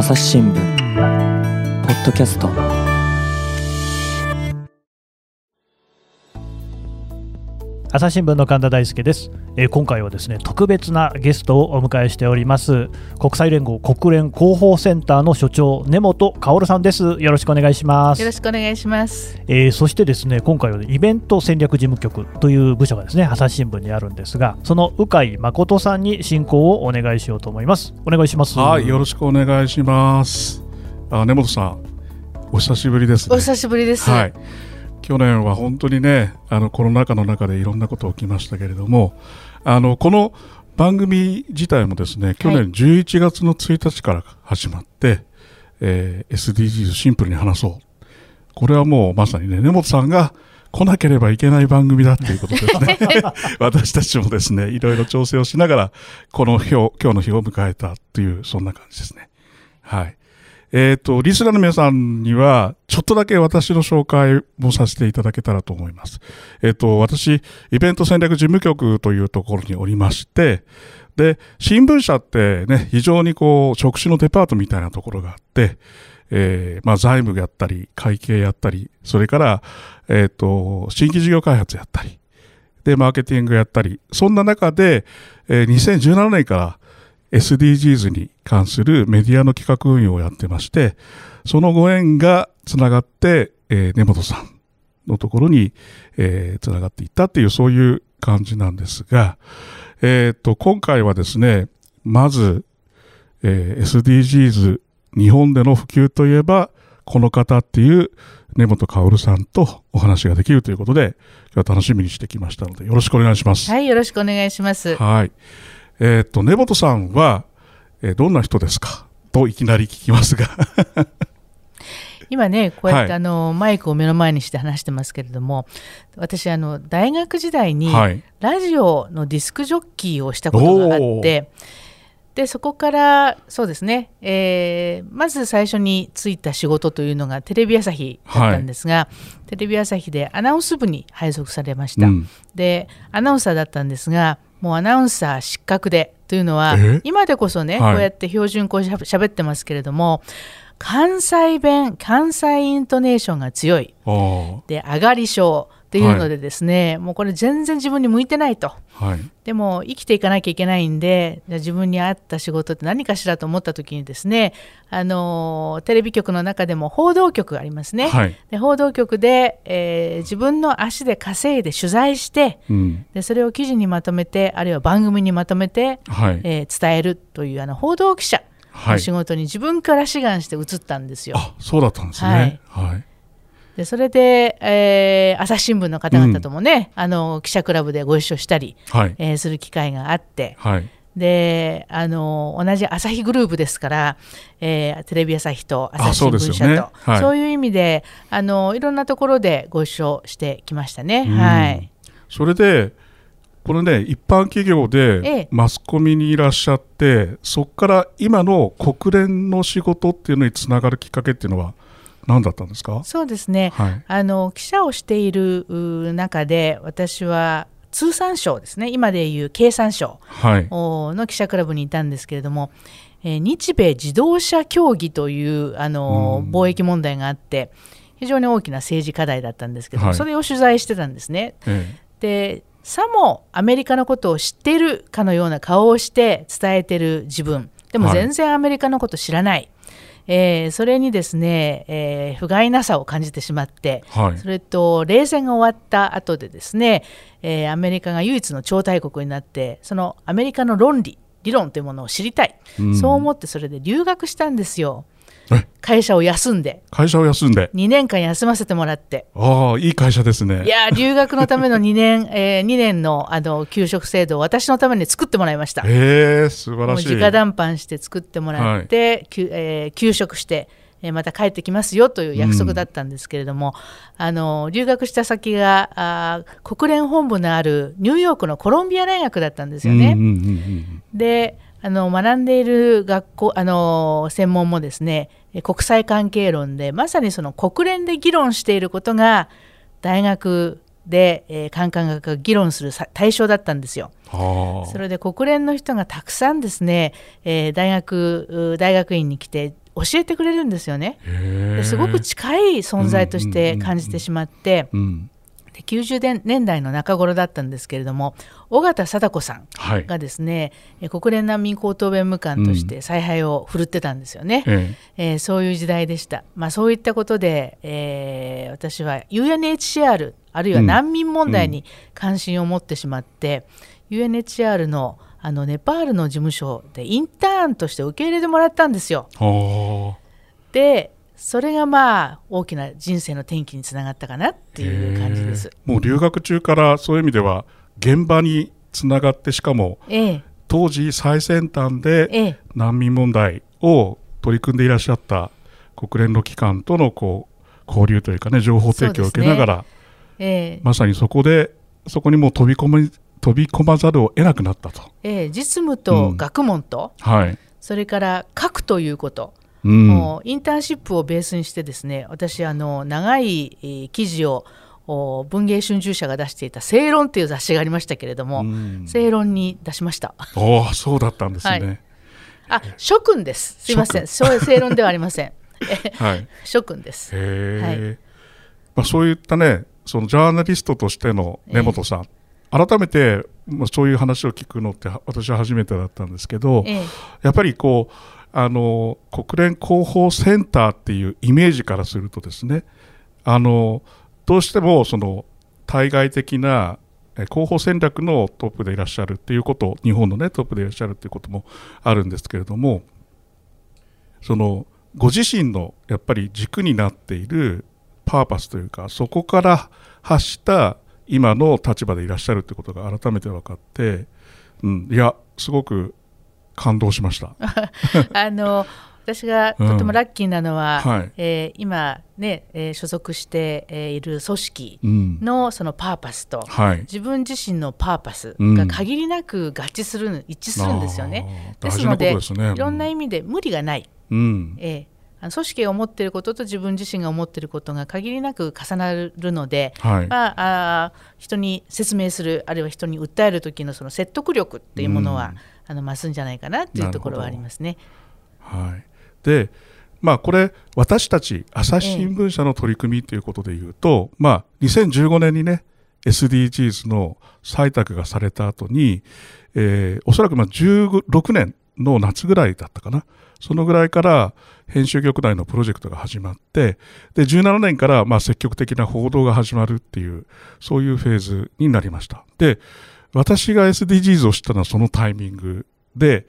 [0.00, 0.54] 朝日新聞
[1.82, 2.89] ポッドキャスト。
[7.92, 12.88] 朝日新聞の神田大輔です、えー今回はですね特別なゲストをお迎えしております
[13.18, 19.42] 国際連合国連広報センターの所長根本薫さんですよろしくお願いしますよろしくお願いします。
[19.48, 30.62] えーそしてですね今回はイベント戦略事務局という部署がですね朝日新聞にあるんですがその鵜飼誠さんに進行をお願いしようと思いますお願いしますはい、よろしくお願いします。
[31.10, 31.82] あ、根本さん、
[32.52, 33.34] お久しぶりです、ね。
[33.34, 34.08] お久しぶりです。
[34.08, 34.32] はい。
[35.02, 39.18] 去年は本当にね、あのコロナ禍の中でいろんなこと起きましたけれども、
[39.64, 40.32] あのこの
[40.76, 45.24] 番組自体もですね、去年11月の1日から始まって、
[45.80, 48.06] えー SDGs シンプルに話そう。
[48.54, 50.32] これはもうまさにね、根本さんが
[50.72, 52.98] 来なければいけない番組だっていうことですね。
[53.58, 55.92] 私たちもですね、いろいろ調整をしながら、
[56.30, 59.28] この日を、今日の日を迎えたという、そんな感じですね。
[59.82, 60.16] はい。
[60.72, 66.20] えっ、と、リスナーの皆さんには、ちょっとだけ私の紹介もさせていただけたらと思います。
[66.62, 70.62] えっ、と、私、イベント戦略事務局というところにおりまして、
[71.16, 75.76] で、新聞社ってね、非常にこう、職種のデパートみたいなところがあって、
[76.30, 79.62] えーまあ、財務やったり、会計やったり、それから、
[80.08, 82.20] えっ、と、新規事業開発やったり、
[82.84, 85.04] で、マーケティングやったり、そんな中で、
[85.48, 86.79] えー2017年から
[87.32, 90.96] SDGs に関するメディアの企画運用をやってまして、
[91.44, 94.60] そのご縁がつながって、えー根本さん
[95.06, 95.72] のところに、
[96.16, 99.38] えーつながっていったっていう、そういう感じなんですが、
[100.02, 101.68] えっ、と、今回はですね、
[102.04, 102.64] まず、
[103.42, 104.80] えー SDGs
[105.16, 106.70] 日本での普及といえば、
[107.04, 108.10] この方っていう
[108.56, 111.16] 根本薫さんとお話ができるということで、
[111.54, 113.70] 今日は楽しみにしてきましたので、よろしくお願いします。
[113.70, 114.94] はい、よろしくお願いします。
[114.96, 115.32] はい。
[116.00, 117.44] えーっと、根本さんは、
[118.02, 119.06] えーどんな人ですか？
[119.32, 120.48] といきなり聞きますが。
[122.30, 125.66] 今ね、こうやって、はいあのマイクを目の前にして話してますけれども、
[126.16, 128.22] 私あの大学時代にはい。
[128.40, 131.48] ラジオのディスクジョッキーをしたことがあって。
[132.34, 139.08] でそこからそうですね、えーまず最初に就いた仕事というのがテレビ朝日だったんですが、
[139.46, 147.00] テレビ朝日でアナウンス部に配属されました、うんでアナウンサーだったんですがもうアナウンサー失格でというのはえ？
[147.04, 147.92] 今でこそね、はい。
[147.94, 150.22] こうやって標準語しゃべ喋ってますけれども
[150.78, 153.94] 関西弁関西イントネーションが強い。
[154.66, 159.20] で上がり症っていうのでですね、もうこれ全然自分に向いてないとはい。
[159.42, 164.52] でも生きていかなきゃいけないんでじゃあ自分に合った仕事って何かしらと思った時にですね
[164.88, 168.36] あのーテレビ局の中でも報道局がありますね、はい。
[168.52, 173.06] で報道局で、えー自分の足で稼いで取材してうん。
[173.12, 176.40] でそれを記事にまとめてあるいは番組にまとめて、はい。
[176.44, 178.40] えー伝えるというあの報道記者
[178.70, 179.10] はいの仕。
[179.10, 181.36] 事に自分から志願して移ったんですよ。
[181.36, 182.60] あ、そうだったんですね。
[182.68, 183.04] はい。
[183.80, 189.14] でそれで、えー朝日新聞の方々ともね、あの記者クラブでご一緒したり、はい。
[189.16, 190.88] えーする機会があってはい。
[191.16, 194.16] であの同じ朝日グループですから、
[194.60, 201.24] えーテレビ朝日と朝日新聞社とよねはいそういう意味であのいろんなところでご一緒してきましたね。
[201.26, 201.90] うんはい、
[202.28, 202.92] それで、
[203.64, 211.72] これね、一般企業えでえマスコミにいらっしゃって、そこから今の国連の仕事っていうのにつながるきっかけっていうのは
[212.26, 213.02] 何だったんですか？
[213.04, 213.72] そうですね。
[213.74, 214.02] はい。
[214.06, 218.88] あの記者をしているう中で私は通産省ですね。
[218.90, 222.70] 今でいう経産省の記者クラブにいたんですけれども、
[223.24, 226.50] えー日米自動車協議というあのうん。
[226.52, 227.70] 貿易問題があって
[228.16, 230.16] 非常に大きな政治課題だったんですけども、はい。
[230.16, 231.54] それを取材してたんですね。
[231.66, 237.70] えでさもアメリカのことを知っているかのような顔をして伝えてる自分。
[237.92, 238.14] でもはい。
[238.18, 239.68] 全然アメリカのこと知らない、
[240.26, 244.38] えーそれにですね、えー不甲斐なさを感じてしまってえはい。
[244.38, 244.48] そ。
[244.48, 247.02] れと冷戦が終わった後でですね、
[247.42, 252.96] えーアメリカが唯一の超大国になってそのアメリカの論理理論というものを知りたい、うん。
[252.96, 255.04] そう思ってそれで留学したんですよ。
[255.08, 255.09] え
[255.80, 257.70] 会社を休んで会社を休んで。
[257.74, 260.64] 2年間休ませてもらってああ、いい会社ですね。
[260.64, 265.82] いやー留学のための2年、 えー、2年のあの給食制度を私のために作ってもらいました。
[265.82, 267.16] へえ、素晴らしい。
[267.16, 270.68] 直談判して作ってもらって、きゅえー休職して、
[271.02, 273.74] えーまた帰ってきますよという約束だったんですけれども、
[274.18, 280.12] あの留学した先があー国連本部のあるニューヨークのコロンビア大学だったんですよね。
[280.12, 289.48] うんうんうんうんであの学んでいる学校あの専門もですねえ国際関係論でまさにその国連で議論していることが
[290.00, 294.12] 大学で、えー、カンカン学が議論するさ対象だったんですよ。
[294.28, 294.90] はあ。
[294.90, 297.12] それで国連の人がたくさんですね、
[297.44, 301.18] えー大学う大学院に来て教教えてくれるんですよね。
[301.24, 304.88] ですごく近い存在として感じてしまって、
[305.72, 308.34] で90年代の中頃だったんですけれども
[308.70, 309.68] 尾形貞子さん
[310.06, 321.84] がですね、はい、国連難民高等弁務官として采配を振るってたんですよね、うん、えー、そういう時代でした、まあ、そういったことで、えー、私は UNHCR あるいは難民問題に
[322.14, 323.64] 関心を持ってしまって、
[324.10, 329.26] うん、UNHCR のあのネパールの事務所でインターンとして受け入れてもらったんですよ。
[330.72, 335.70] でそれがまあ大きな人生の転機につながったかなっていう感じです。
[335.86, 337.64] もう留学中からそういう意味では
[337.98, 345.50] 現場につながってしかも、ええ、当時最先端で難民問題を取り組んでいらっしゃった
[345.96, 349.84] 国連の機関とのこう交流というかね情報提供を受けながら、ね。
[350.40, 350.46] え
[350.78, 351.74] え、まさにそこで
[352.06, 353.10] そこにもう飛び込み
[353.40, 359.54] 飛び込まざるを得なくなったと、ええ、実務と学問と、うん、はい、それから書くということ、
[359.84, 364.64] うん、もうインターンシップをベースにしてですね私あの長い、えー、記事を
[365.06, 370.34] 文藝春秋社が出していた「正論」っていう雑誌がありましたけれども、うん、正論に出しました。
[370.54, 371.70] おおそうだったんですね。
[371.72, 371.98] はい、
[372.68, 373.76] あ諸君です。
[373.80, 374.26] すいません。
[374.26, 375.52] そういう正論ではありません。
[376.18, 377.34] はい、諸君です。
[377.34, 378.18] はい、
[378.94, 382.28] まあそういったね、そのジャーナリストとしての根本さん、
[382.70, 387.02] 改めて、まあ、そういう話を聞くのって私は初めてだったんですけど、ええ、
[387.42, 388.14] やっぱりこう
[388.52, 392.84] あの国連広報センターっていうイメージからするとですね
[393.44, 394.02] あの
[394.46, 395.44] どうしてもその
[395.86, 396.98] 対外的な
[397.34, 401.64] 広報戦略のトップでいらっしゃるっていうこと日本のねトップでいらっしゃるっていうことも
[402.02, 403.02] あるんですけれども
[404.42, 404.86] その
[405.16, 407.84] ご自身のやっぱり軸になっている
[408.24, 409.90] パーパスというかそこから
[410.22, 410.96] 発した
[411.26, 414.26] 今の立場でいらっしゃるということが改めて分かって、
[414.82, 416.14] うん、いやすごく
[416.80, 417.54] 感動しました。
[418.32, 418.86] あの
[419.26, 424.98] 私がとてもラッキーなのは、うんはい、えー、今ね、えー、所属して、えー、いる組織
[425.42, 431.76] のそのパーパスと、うん、自分自身のパーパスが限りなく合致する、一致するんですよね。
[431.80, 434.08] ですので、ね、いろんな意味で無理がない。
[434.30, 435.09] うん、えー
[435.40, 440.54] 組織が思っていることと自分自身が思っていることが限りなく重なるので、はい、まあ、
[441.06, 445.54] あ人に説明するあるいは人に訴える時のその説得力っていうものは、
[445.88, 447.96] うん、あの増すんじゃないかなっていうところはありますね。
[448.60, 449.04] はい、
[449.42, 449.70] で
[450.20, 455.82] まあ、これ、私たち朝日新聞社の取り組みということでいうと、ええ、まあ、2015年にね、
[456.26, 459.22] SDGs の採択がされた後に、
[459.74, 463.24] えー、おそらくまあ16年の夏ぐらいだったかな。
[463.60, 464.54] そのぐらいから
[464.90, 466.98] 編集局内のプロジェクトが始まって、
[467.34, 470.46] で、17年からまあ積極的な報道が始まるっていう、
[470.80, 472.44] そういうフェーズになりました。
[472.58, 472.78] で、
[473.32, 476.46] 私が SDGs を知ったのはそのタイミングで、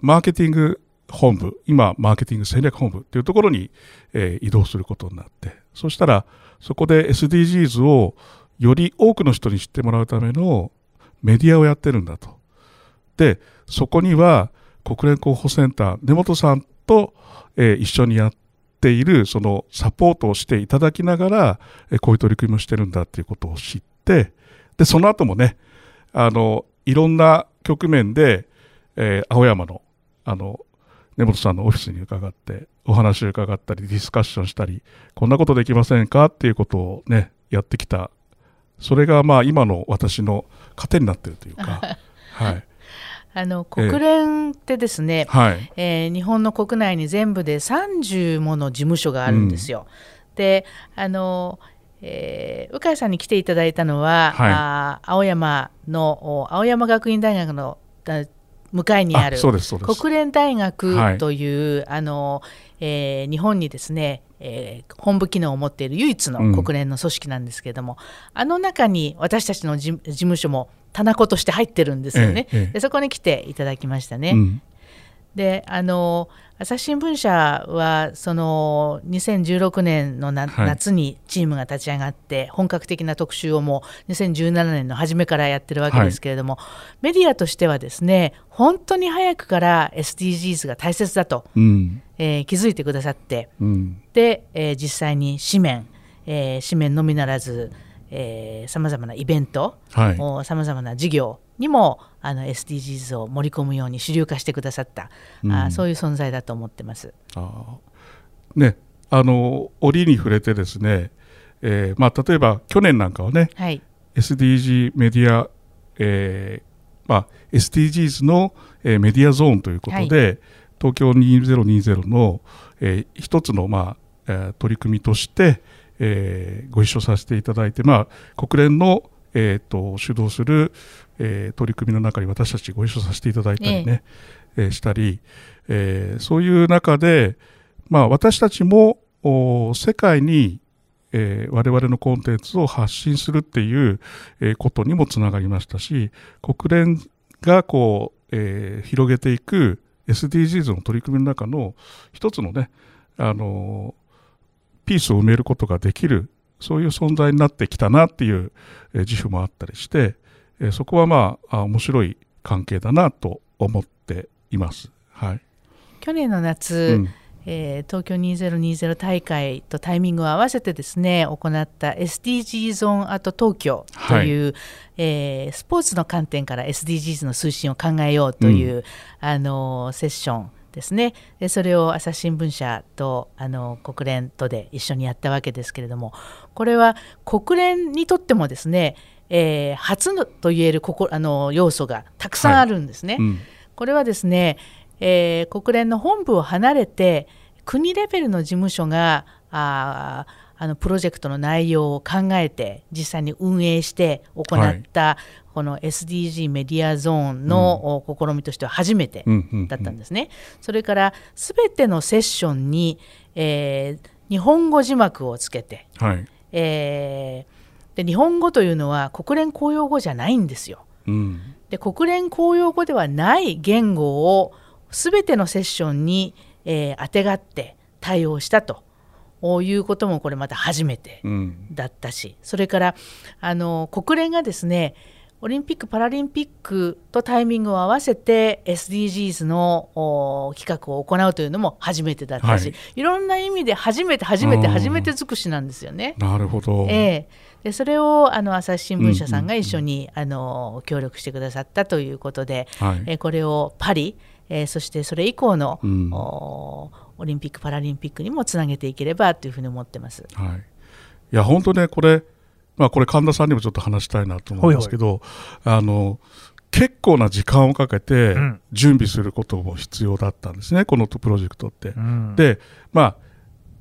[0.00, 0.80] マーケティング
[1.10, 3.70] 本部、今、マーケティング戦略本部っていうところに、
[4.12, 6.26] えー、移動することになって、そしたら、
[6.60, 8.14] そこで SDGs を
[8.58, 10.70] より多くの人に知ってもらうための
[11.22, 12.36] メディアをやってるんだと。
[13.16, 14.50] で、そこには、
[14.84, 17.14] 国連候補センター、根本さんと、
[17.56, 18.32] えー、一緒にやっ
[18.80, 24.32] ている、そのサポートをしていただきながら、えー、こういう取り組みをしてるんだっていうことを知って、
[24.78, 25.56] で、その後もね、
[26.12, 28.48] あの、いろんな局面で、
[28.96, 29.82] えー、青山の、
[30.24, 30.60] あの、
[31.16, 34.82] 根本さんのオフィスに伺って、お話を伺ったり、ディスカッションしたり、
[35.14, 38.10] こんなことできませんかっていうことをね、やってきた。
[38.78, 40.44] それがまあ今の私の
[40.76, 41.98] 糧になっているというか、
[42.32, 42.64] はい。
[43.38, 49.86] あの国連ってですね、えーはい、えー、日本の国内に全部で30もの事務所があるんですよ。
[50.30, 50.64] うん、で
[50.96, 51.60] あの
[52.00, 57.78] えー、鵜飼さんに来ていただいたのは、はい、あ青山の青山学院大学の
[58.72, 62.42] 向かいにある国連大学という、はい、あの
[62.80, 74.32] えー、日本にですね、えー、本部機能を持っている唯一の国連の組織なんですけれども、うん、あの中に私たちの事務所も棚子として入ってるんですよね、ええ、でそこに来ていただきましたね。
[74.32, 74.62] うん、
[75.36, 76.28] であの
[76.58, 86.64] 朝日新聞社はその2016年のな、はい、夏にチームが立ち上がって本格的な特集をもう2017年の初めからやってるわけですけれども、は
[86.94, 95.86] い、メディアとしてはですね本当に早くから SDGs が大切だと、うん、えー、気づいてくださって、うん、で、えー、実際に紙面、
[96.26, 97.70] えー、紙面のみならず
[98.68, 100.14] さまざまなイベントさ
[100.54, 105.10] まざまな事業にもあの SDGs を盛り込むように主流化してくださった、
[105.42, 107.12] うん、あそういう存在だと思ってます。
[107.34, 107.76] あ
[108.56, 108.76] ね、
[109.10, 111.10] あの折に触れてですね、
[111.60, 113.82] えーまあ、例えば去年なんかはね、はい、
[114.14, 115.48] SDG メディア、
[115.98, 116.68] えー
[117.08, 120.38] まあ、SDGs の、えー、メディアゾーンということで、はい。
[120.80, 122.40] 東京2020の、
[122.80, 123.96] えー、一つの、まあ
[124.28, 125.60] えー、取り組みとして、
[125.98, 130.72] えー、ご一緒させていただいて、まあ、国連の、えーと、主導する、
[131.18, 134.02] えー、取り組みの中に私たちご一緒させていただいたりね、
[134.56, 134.66] ええ。
[134.68, 135.20] ー、したり、
[135.68, 137.36] えー、そういう中で、
[137.88, 138.98] まあ、私たちも
[139.74, 140.60] 世界に、
[141.12, 144.00] えー、我々のコンテンツを発信するっていう、
[144.40, 146.10] えー、ことにもつながりましたし
[146.42, 147.02] 国連
[147.40, 151.74] がこう、えー、広げていく SDGs の取り組みの中の
[152.12, 152.70] 一つのね、
[153.18, 153.94] あの
[154.88, 156.30] ピースを埋めることができる
[156.60, 158.52] そういう存在になってきたなっていう、
[158.94, 160.14] えー、自負もあったりして、
[160.60, 164.90] えー、そこはまあ面白い関係だなと思っています。
[165.12, 165.40] はい、
[166.00, 167.08] 去年の夏、うん。
[167.50, 174.54] えー、東京2020大会とタイミングを合わせてですね行った SDG ゾーンアート東京という、はい、
[174.98, 178.82] えー、スポーツの観点から SDGs の推進を考えようという、うん、
[179.20, 181.14] あのセッションですね。
[181.40, 186.12] でそれを朝日新聞社とあの国連とで一緒にやったわけですけれども
[186.54, 188.96] これは国連にとってもですね、
[189.30, 193.14] えー、初のと言えるここあの要素がたくさんあるんですね。
[193.14, 193.22] はい。
[193.24, 193.38] うん、
[193.74, 194.58] これはですね
[195.00, 197.28] えー、国連の本部を離れて
[197.64, 200.26] 国レベルの事務所があ
[200.60, 205.16] あのプロジェクトの内容を考えて実際に運営して行った、はい、
[205.54, 209.24] この SDG メディアゾーンの試みとしては初めて
[209.68, 210.30] だったんですね。
[210.60, 212.98] それから全てのセッションに、
[213.36, 220.84] えー、日本語字幕をつけて、はい、えー、で日本語というのは国連公用語じゃないんですよ。
[221.06, 224.52] うん、で国連公用語ではない言語を
[224.90, 226.34] 全てのセッションに、
[226.64, 228.82] えー、あてがって対応したと
[229.42, 231.22] いうこともこれまた初めて
[231.72, 232.94] だったし、うん、それから
[233.40, 234.94] あの国連がですね
[235.40, 246.16] オリンピック・パラリンピックとタイミングを合わせて SDGs の企画を行うというのも初めてだったし、はい、いろんな意味で初めて初めて初めて尽くしなんですよね。
[246.18, 254.16] なるほど、えー、でそれをあの朝日新聞社さんが一緒に、あの協力してくださったということで、はい、えー、これをパリ
[254.50, 256.10] えー、そしてそれ以降の、うん、
[257.18, 260.26] オリンピック・パラリンピックにもつなげていければというふうに思ってます。
[260.34, 262.22] はい、いや本当ねこれ、
[262.76, 265.20] まあ、これ神田さんにもちょっと話したいなと思うんですけど、
[265.64, 266.18] あの
[266.70, 268.36] 結構な時間をかけて
[268.72, 271.90] 準備することも必要だったんですね、うん、このプロジェクトって。
[271.90, 272.58] うん、で
[272.92, 273.16] まあ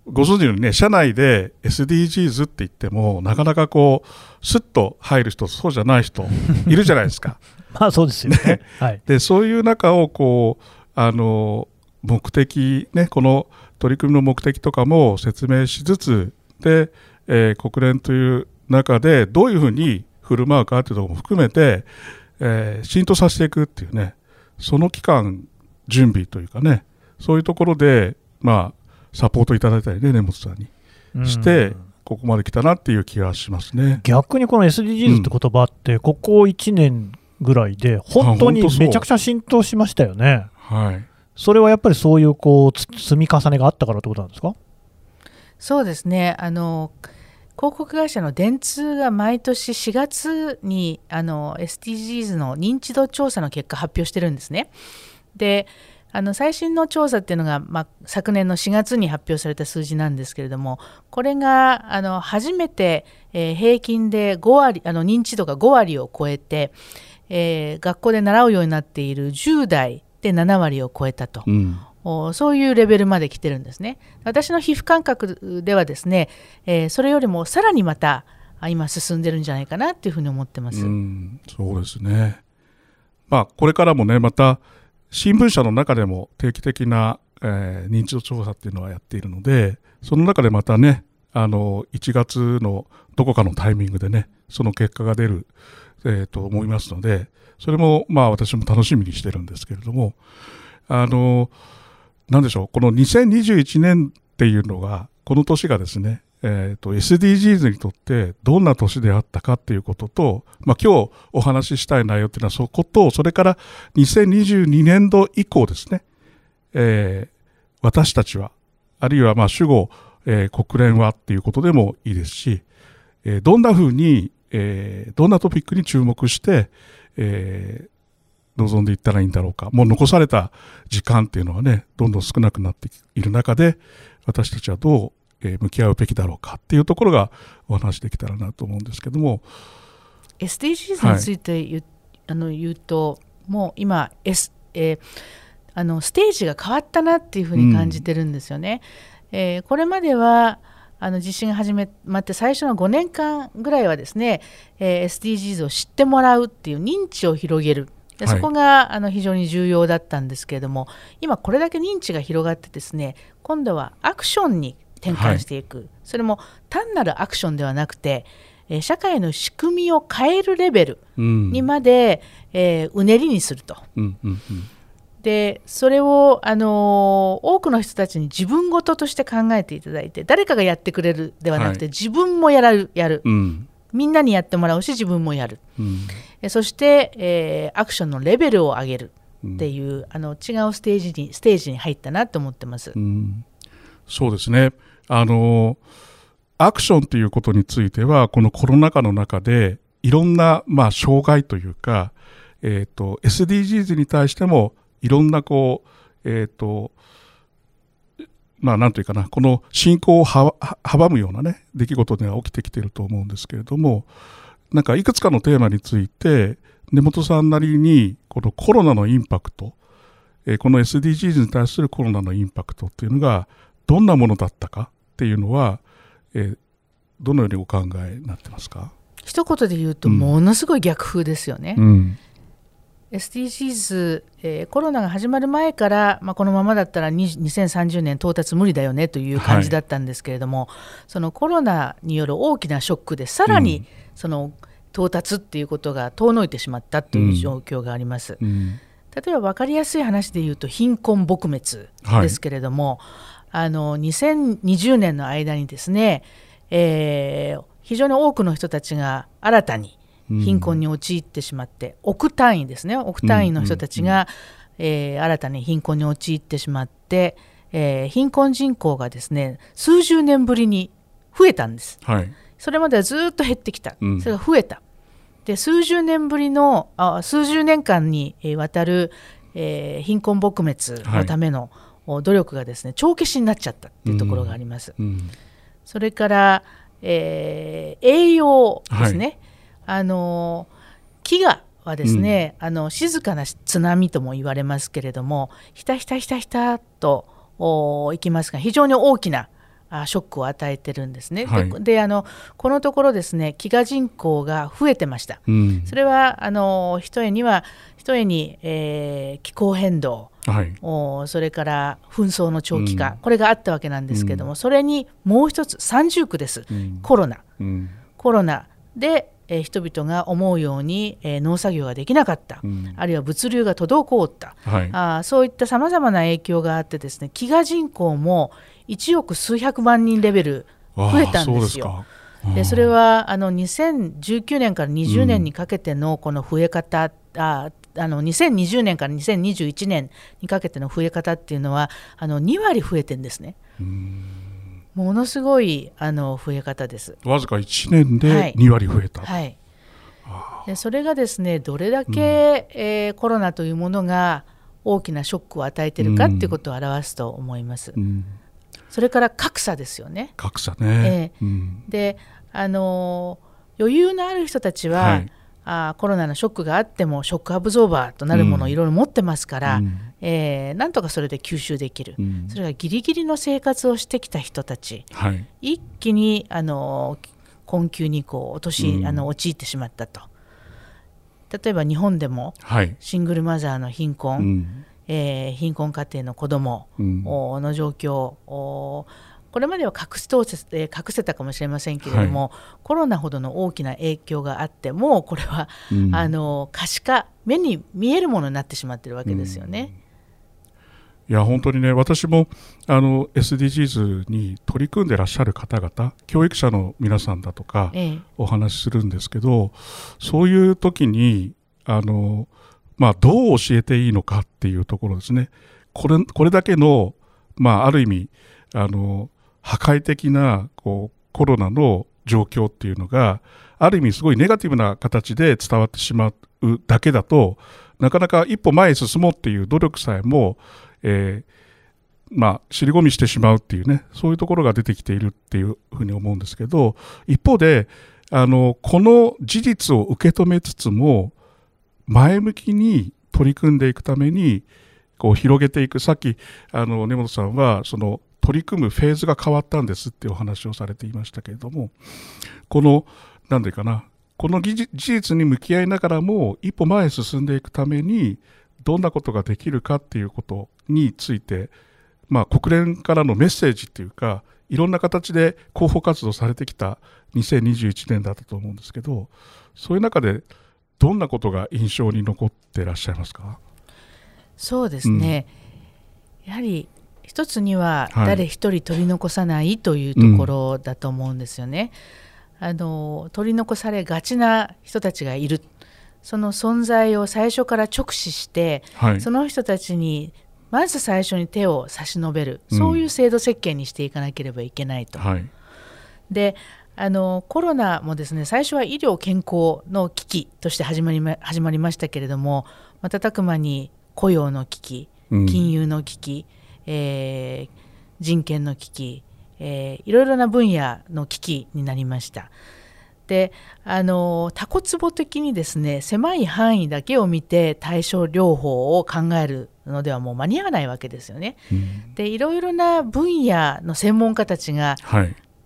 [0.09, 6.25] ご存知のようにね、社内で SDGs って言っても、なかなかこう、すっと入る人、そうじゃない人、
[6.65, 7.39] いるじゃないですか。
[7.77, 8.61] まあそうですよね。
[8.79, 10.63] はい、でそういう中をこう
[10.95, 11.67] あの
[12.07, 13.47] 目的ねこの
[13.79, 16.91] 取り組みの目的とかも説明しつつで、
[17.27, 21.85] えー、国連という中でどういうふうに振る舞うかというところも含めて、
[22.39, 24.15] えー、浸透させていくっていうね
[24.57, 25.47] その期間
[25.87, 26.83] 準備というかね
[27.19, 30.67] そういうところでまあサポートいただいたりね根本さんに
[31.25, 33.99] して、ここまで来たなっていう気がしますね。
[34.03, 37.11] 逆にこの SDGs って言葉って、ここ1年
[37.41, 40.47] ぐらいで、本当にめちゃくちゃ浸透しましたよね。
[40.55, 41.05] はい、
[41.37, 44.55] それはやっぱりそういうこう積み重ねがあったからってことなんですか？
[45.59, 46.91] そうですねあの
[47.57, 54.69] 広告会社の電通が毎年4月にあの SDGs の認知度調査の結果発表してるんですね。
[55.35, 55.67] で
[56.11, 60.79] あの最新の調査っていうのが、まあ、昨年の4月に発表された数字なんですけれども
[61.11, 66.71] これがあの初めて、えー、平均で5割あの認知度が5割を超えて、
[67.29, 71.77] えー、学校で習うようになっている10代で7割を超えたと、うん、
[72.33, 73.97] そういうレベルまで来てるんですね。
[74.23, 76.29] 私の皮膚感覚ではですね、
[76.65, 78.25] えー、それよりもさらにまた
[78.67, 80.85] 今進んでるんじゃないかなっていうふうに思ってます。
[80.85, 82.39] うん、そうですね。
[83.29, 84.59] まあこれからもねまた
[85.11, 95.45] 新聞社の中でも定期的な、えー、認知度調査っていうのはやっているのでその中でまたねあの1月のどこかのタイミングでねその結果が出る
[96.05, 97.27] えー、と思いますので、
[97.59, 100.13] それもまあ私も楽しみにしてるんですけれども、
[100.87, 101.49] あの、
[102.29, 113.57] なんでしょう、この2021年っていうのが、この年がですね、えーと、SDGs にとってどんな年であったかっていうことと、まあ、今日お話ししたい内容っていうのはそこと、それから
[113.95, 116.03] 2022年度以降ですね、
[116.73, 118.51] えー、私たちは、
[118.99, 119.89] あるいはまあ主語、
[120.25, 122.61] えー、国連はっていうことでもいいですし、
[123.23, 126.69] えー、どんなふうにえー、どんなトピックに注目して、
[127.17, 129.69] えー、臨んでいったらいいんだろうか。
[129.71, 130.51] もう残された
[130.89, 133.77] 時間っていうのはね、どんどん少なくなっている中で、
[134.25, 135.11] 私たちはどう、
[135.41, 137.31] えー、向き合うべきだろうかっていうところが
[137.67, 139.41] お話できたらなと思うんですけども。
[140.39, 141.83] SDGs について言,、はい、
[142.27, 144.99] あの言うと、もう今、S えー
[145.77, 148.81] あのステージが変わったなっていうふうに感じてるんですよね。
[149.31, 150.57] うん、えー、これまでは
[150.99, 151.85] あの地震が始ま
[152.19, 154.41] って最初の5年間ぐらいはですね、
[154.79, 157.89] えー、SDGs を知ってもらうっていう認知を広げる。
[158.17, 160.87] でそこがあの非常に重要だったんですけれども、
[161.21, 166.39] 今これだけ認知が広がってですね今度はアクションに転換していく、はい、それも
[166.69, 168.25] 単なるアクションではなくて、
[168.69, 172.23] えー、社会の仕組みを変えるレベルにまで、
[172.53, 173.77] うん、えー、うねりにすると。
[173.95, 174.69] うんうんうん
[175.27, 189.11] でそれを、あの多くの人たちに自分事として考えていただいて誰かがやってくれるではなくて、はい、自分もやるやる、うん、みんなにやってもらうし自分もやる、うん、そして、えー、アクションのレベルを上げる
[189.45, 192.93] っていう、うん、あの違うステージにステージに入ったなと思ってます。
[194.07, 194.71] そうですね。
[195.09, 195.75] あの
[196.57, 202.13] アクションということについてはこのコロナ禍の中でいろんな、まあ、障害というか、
[202.61, 205.83] えーと SDGs に対してもいろんなこ
[206.23, 206.91] う、えっ、ー、と、
[208.59, 214.05] まあなんというかな、この進行を阻むようなね、出来事では起きてきていると思うんですけれども、
[214.71, 216.57] なんかいくつかのテーマについて、
[216.91, 219.73] 根本さんなりに、このコロナのインパクト、
[220.45, 223.47] えー、この SDGs に対するコロナのインパクトっていうのが、
[223.85, 225.79] どんなものだったかっていうのは、
[226.33, 226.57] えー、
[227.21, 228.91] どのようにお考えになってますか？
[229.25, 231.75] 一言で言うと、ものすごい逆風ですよね。
[231.77, 232.17] うん
[233.11, 240.67] SDGs、えー、コロナが始まる前から、まあ、このままだったら2030年到達無理だよねという感じだったんですけれども、はい、
[241.07, 243.85] そのコロナによる大きなショックでさらに
[244.15, 244.51] その
[244.91, 248.37] 到達っていうことが遠のいてしまったという状況があります。
[248.41, 248.47] うん。
[248.47, 248.79] うん、
[249.15, 251.87] 例えば分かりやすい話で言うと貧困撲滅
[252.21, 252.99] ですけれども、
[253.49, 256.23] はい、あの2020年の間にですね、
[256.71, 259.96] えー、非常に多くの人たちが新たに
[260.29, 262.97] 貧困に陥ってしまって、億単位ですね。
[262.97, 264.27] 億単位の人たちが、
[264.79, 267.35] えー、新たに貧困に陥ってしまって、
[267.71, 270.91] えー、貧困人口がですね数十年ぶりに
[271.37, 274.81] 増えたんです、はい、それまではずっと減ってきた、それが増えた。
[275.45, 279.11] で数十年ぶりのあ数十年間にわたる、
[279.55, 281.71] えー、貧困撲滅のための
[282.05, 285.05] 努力がですね帳消しになっちゃったっていうところがあります、うん。
[285.05, 285.29] うん、
[285.85, 286.63] それから、
[287.01, 289.37] えー、栄養ですね、はい
[289.87, 290.67] あの
[291.23, 297.25] 飢餓はですね、うん、あの静かな津波とも言われますけれどもひたひたひたひたと
[298.13, 299.49] いきますが非常に大きな
[300.05, 301.45] ショックを与えてるんですね。
[301.45, 302.25] はい、であの
[302.57, 305.39] このところですね飢餓人口が増えてました。
[305.47, 307.63] うん、それはあのひとえには
[307.95, 316.65] ひとえに、えー、気候変動、はい、おそれから紛争の長期化、うん、これがあったわけなんですけども、うん、それにもう一つ三重苦です、
[317.01, 317.37] コロナ、
[318.17, 328.51] コロナでえー、人々が思うように、えー、農作業ができなかった、うん、あるいは物流が滞った、はい、あそういったさまざまな影響があってですね飢餓人口も
[328.87, 332.05] 1億数百万人レベル増えたんですよ。
[332.55, 340.09] でそれはあの2019年から20年にかけてのこの増え方、うん、ああの2020年から2021年
[340.41, 343.55] にかけての増え方っていうのはあの2割増えてるんですね。
[343.81, 344.36] うん
[345.03, 347.17] ものすごいあの増え方です。
[347.23, 349.21] わずか1年で2割増えた。
[349.21, 349.57] はい、
[350.23, 354.43] はい、でそれがですねどれだけ、うん、えー、コロナというものが
[354.83, 357.93] 大きなショックを与えているかっていうことを表すと思います。
[357.95, 358.25] うん、
[358.89, 360.33] それから格差ですよね。
[360.35, 361.31] 格差ね。
[361.39, 362.17] えー、うん、で
[362.51, 363.37] あの
[363.79, 365.31] 余裕のある人たちは、はい。
[365.69, 377.19] あコロナのショックがあってもショックアブゾーバーとなるものをいろいろ持ってますから、うん、えー、なんとかそれで吸収できる、うん、それがギリギリの生活をしてきた人たち、はい、一気にあの
[377.65, 380.21] 困窮にこう落とし、うん、あの陥ってしまったと。
[381.63, 389.05] 例えば日本でも、はい、シングルマザーの貧困、うん、えー、貧困家庭の子どもの状況、こ
[389.59, 392.51] れまでは隠し通せ隠せたかもしれませんけれども、はい、
[392.83, 399.93] コロナほどの大きな影響があってもこれは、うん、あの可視化目に見えるものになってしまっているわけですよね。
[401.27, 402.47] うん、いや本当にね私も
[402.87, 407.91] あの SDGs に取り組んでらっしゃる方々教育者の皆さんだとか、
[408.37, 409.71] お話しするんですけど
[410.19, 411.53] そういう時に
[411.85, 412.47] あの、
[412.97, 415.49] まあ、どう教えていいのかっていうところですね。
[415.93, 417.15] これこれだけの、
[417.55, 418.29] まあ、ある意味
[418.73, 419.29] あの
[419.61, 423.41] 破壊的なこうコロナの状況っていうのが
[423.79, 426.33] ある意味すごいネガティブな形で伝わってしまう
[426.87, 427.57] だけだと
[427.99, 430.57] なかなか一歩前へ進もうっていう努力さえも、
[431.03, 431.51] えー、
[432.29, 436.95] まあ、尻込みしてしまうっていうねそういうところが出てきているっていうふうに思うんですけど
[437.27, 437.87] 一方で
[438.31, 441.31] あのこの事実を受け止めつつも
[442.05, 444.63] 前向きに取り組んでいくために
[445.17, 445.99] こう広げていく。
[445.99, 446.37] さっき
[446.71, 451.89] あの根本さんはその取り組むフェーズが変わったんですっていうお話をされていましたけれども
[452.69, 453.05] この
[453.49, 454.05] 何て言うかな
[454.37, 458.37] この事実に向き合いながらも一歩前へ進んでいくために
[458.83, 461.69] どんなことができるかっていうことについて、
[462.29, 466.97] まあ、国連からのメッセージっていうかいろんな形で広報活動されてきた
[467.35, 469.29] 2021年だったと思うんですけど
[469.75, 470.43] そういう中で
[470.99, 473.59] どんなことが印象に残ってらっしゃいますか？
[474.57, 475.45] そうですね、
[476.45, 476.89] うん、やはり
[477.23, 481.91] 一つには誰一人取り残さないというところだと思うんですよね。
[482.59, 485.61] うん、あの取り残されがちな人たちがいる。
[486.23, 490.33] その存在を最初から直視して、はい、その人たちに
[490.71, 495.19] まず最初に手を差し伸べる、そういう制度設計にしていかなければいけないと。
[495.19, 495.45] はい、
[496.31, 496.55] で
[496.95, 502.65] あのコロナもですね最初は医療健康の危機として始まりま始まりましたけれども
[503.01, 506.45] 瞬く間に雇用の危機金融の危機、
[506.85, 507.69] えー、
[508.19, 509.23] 人権の危機、
[509.59, 512.49] えー、いろいろな分野の危機になりました。
[513.27, 513.51] で
[513.83, 521.57] あのタコツボ的にですね狭い範囲だけを見て対症療法を考えるのではもう間に合わないわけですよね。
[521.71, 524.95] うん、でいろいろな分野の専門家たちが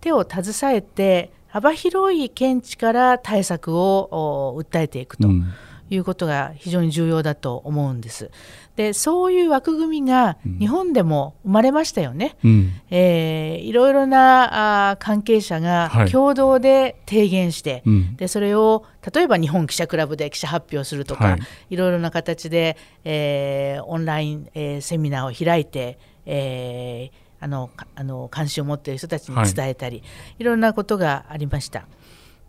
[0.02, 5.28] 手を携えて幅広い見地から対策を訴えていくと。
[5.28, 5.54] うん
[5.91, 8.32] いうことが非常に重要だと思うんです。
[8.77, 12.38] でそういう枠組みが日本でも生まれましたよね。
[12.43, 30.06] うん、えー、いろいろなあ関係者が共同で提言して、はい、でそれを例えば日本記者クラブで記者発表するとか、はい、いろいろな形で、えー、オンライン、えー、セミナーを開いて、えー、あのあの関心を持っている人たちに伝えたり、はい、
[30.39, 31.88] いろんなことがありました。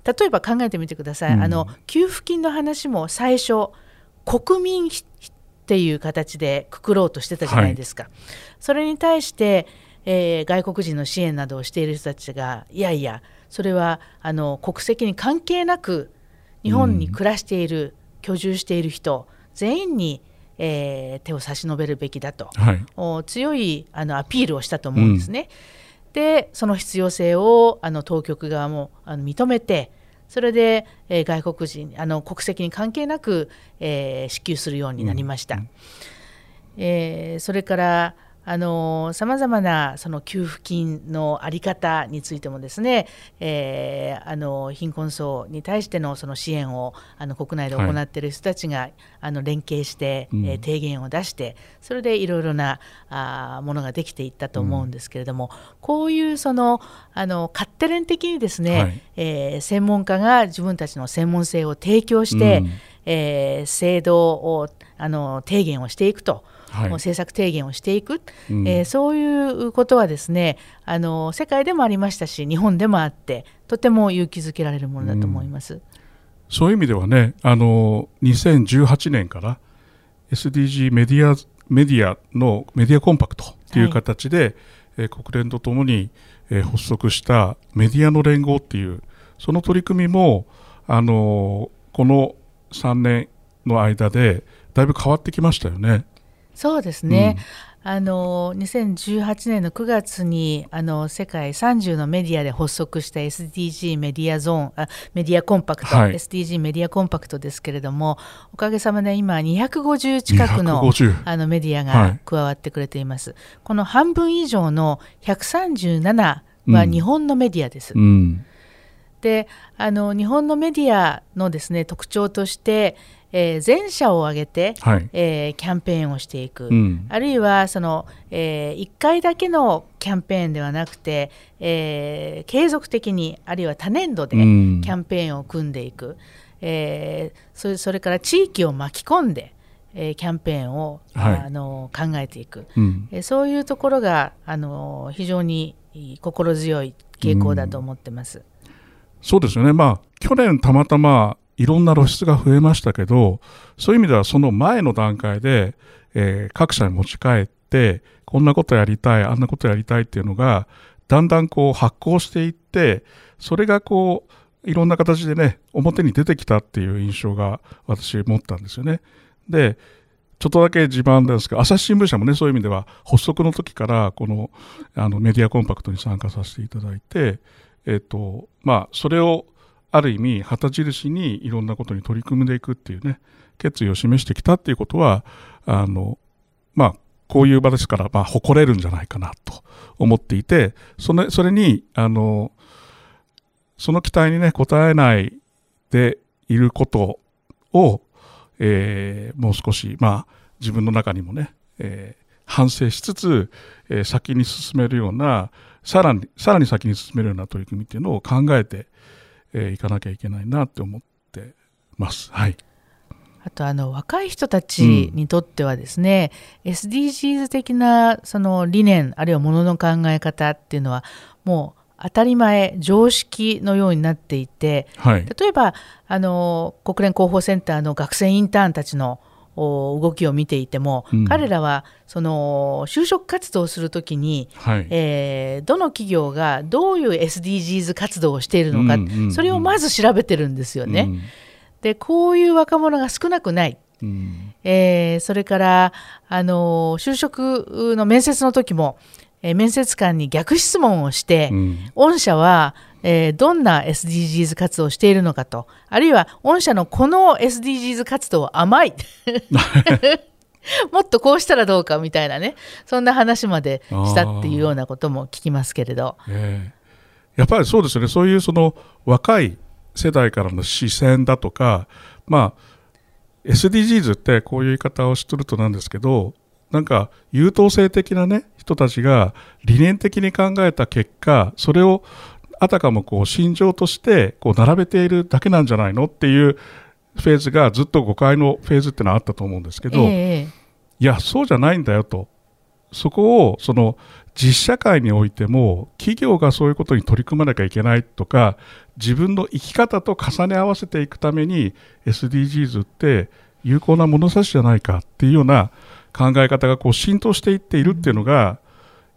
[0.05, 3.69] 例えば考えてみてください、うん、あの給付金の話も最初
[4.25, 4.91] 国民っ
[5.67, 8.13] ていう形でくくろうとしてたじゃないですか、はい、
[8.61, 9.67] それに対して、
[10.05, 16.11] えー、外国人の支援などをしている人たちがいやいやそれはあの国籍に関係なく
[16.63, 20.23] 日本に暮らしている、うん、居住している人全員に、
[20.59, 25.49] えー、手を差し伸べるべきだと、はい、強いあのアピールをしたと思うんですね。
[25.77, 25.82] うん
[26.13, 29.91] でその必要性をあの当局側もあの認めて
[30.29, 35.57] それで、えー、外国人あの国籍に関係なく、えー、支給するようになりました。
[35.57, 35.69] うん、
[36.79, 43.07] えー、それからさまざまなその給付金の在り方についてもですね、
[43.39, 56.81] えー、あの貧困層に対してのその支援をあの国内で行っている人たちが、はい、あの連携して、うん、えー、提言を出してそれでいろいろなあものができていったと思うんですけれども、うん、こういうその
[57.15, 62.71] あの勝手連的にですね、はい、えー、専門家が自分たちの専門性を提供して、うん、
[63.07, 66.45] えー、制度をあの提言をしていくと。
[66.73, 69.25] はい、政策提言をしていく、うん、えー、そうい
[69.67, 75.83] うことはですねあの世界でもありましたし日本でもあってとても勇気づけられるものだと思います、うん、
[76.49, 79.59] そういう意味ではねあの2018年から
[80.33, 81.37] SDG メディア
[81.69, 84.55] メディアのメディアコンパクトという形で、はい、
[84.99, 86.11] えー、国連とともに、
[86.51, 89.03] えー、発足したメディアの連合っていう
[89.39, 90.47] その取り組みも
[90.87, 92.35] あのこの
[92.73, 93.29] 3年
[93.67, 96.05] の間でだいぶ変わってきましたよね。
[96.55, 97.37] そうですね、
[97.85, 108.19] うん、あの2018年の9月にあの世界30のメディアで発足した SDG メディアゾーンあメディアコンパクト、はい、SDG メディアコンパクトですけれども
[108.53, 110.83] おかげさまで今250近くの
[111.25, 118.47] あのメディアが加わってくれています、はい、この半分以上の137は日本のメディアです、うんうん
[119.23, 122.97] であの日本のメディアのですね特徴として
[123.33, 136.17] えー、全社を挙げて、はい、えー、キャンペーンをしていく、うん、あるいはその、えー、1回だけのキャンペーンではなくて、えー、継続的にあるいは多年度でキャンペーンを組んでいく、うん、
[136.61, 139.55] えー、それそれから地域を巻き込んで、
[139.95, 145.75] えー、キャンペーンを、はい、あの考えていく、うん、えー、そういうところがあの非常に
[146.21, 148.39] 心強い傾向だと思ってます。
[148.39, 148.45] うん、
[149.23, 153.41] そうですよね、まあ、去年たまたまいろんな露出が増えましたけど、
[153.79, 155.75] そういう意味ではその前の段階で、
[156.15, 160.67] えー、各社に持ち帰って、こんなことやりたい、あんなことやりたいっていうのが、
[161.09, 163.05] だんだんこう発行していって、
[163.39, 164.25] それがこ
[164.65, 169.01] う、いろんな形でね、表に出てきたっていう印象が私持ったんですよね。
[169.49, 169.77] で、
[170.39, 174.51] ちょっとだけ地盤ですけど、朝日新聞社もね、そういう意味では発足の時から、この
[174.95, 177.39] あのメディアコンパクトに参加させていただいて、
[177.87, 179.47] えっ、と、まあ、それを
[179.91, 183.21] ある意味旗印にいろんなことに取り組んでいくっていうね
[183.59, 185.25] 決意を示してきたっていうことは
[185.67, 186.19] あの
[186.75, 186.95] まあ、
[187.29, 189.63] こういう場ですから、まあ、誇れるんじゃないかなと
[189.99, 192.53] 思っていて、それそれに、あの、
[193.77, 195.35] その期待にね、応えない
[195.91, 196.19] で
[196.49, 197.21] いること
[197.73, 198.01] を、
[198.59, 203.51] えー、もう少し、まあ、自分の中にもね、えー、反省しつつ、
[203.89, 205.51] えー、先に進めるような、
[205.85, 208.87] さらに、さらに先に進めるような取り組みっていうのを考えて、
[209.53, 211.01] えー、いかなきゃいけないなって思っ
[211.33, 211.55] て
[211.97, 212.31] ます。
[212.33, 212.57] はい。
[213.45, 216.31] あとあの若い人たちにとってはですね、
[216.65, 221.03] うん、SDGs 的なその理念あるいはものの考え方っていうのは
[221.45, 225.75] もう当たり前常識のようになっていて、はい、例えば
[226.07, 229.21] あの国連広報センターの学生インターンたちの
[229.57, 241.03] 動きを見ていても、うん、彼らはその就職活動をするときに、はい、えー、どの企業がどういう SDGs 活動をしているのか、うんうんうん、それをまず調べてるんですよね。
[241.03, 241.21] うん、
[241.83, 243.79] でこういう若者が少なくない。
[244.03, 245.93] うん、えー、それから
[246.29, 248.99] あの就職の面接の時も
[249.43, 258.95] え面接官に逆質問をして、うん、御社は、えー、どんな SDGs 活動をしているのかとあるいは御社のこの SDGs 活動は甘い。
[260.93, 262.55] もっとこうしたらどうかみたいなね。
[262.87, 268.09] そんな話までしたっていうようなことも聞きますけれど、えー、やっぱりそうですよね。
[268.09, 269.59] そういうその若い
[269.95, 271.89] 世代からの視線だとか
[272.27, 272.73] まあ
[273.45, 276.35] SDGs ってこういう言い方をするとなんですけど
[276.71, 279.35] なんか優等生的なね人たちが
[279.65, 282.03] 理念的に考えた結果それを
[282.63, 286.57] あたかもこう心情としてこう並べているだけなんじゃないのっていう
[287.17, 290.47] フェーズがずっと誤解のフェーズってのはあったと思うんですけど、えー、
[291.01, 292.29] いやそうじゃないんだよと。
[292.93, 293.97] そこをその
[294.37, 298.57] 実社会においても企業がそういうことに取り組まなきゃいけないとか
[298.97, 301.75] 自分の生き方と重ね合わせていくために
[302.07, 303.29] SDGs って
[303.65, 305.73] 有効な物差しじゃないかっていうような
[306.13, 308.61] 考え方がこう浸透していっているっていうのが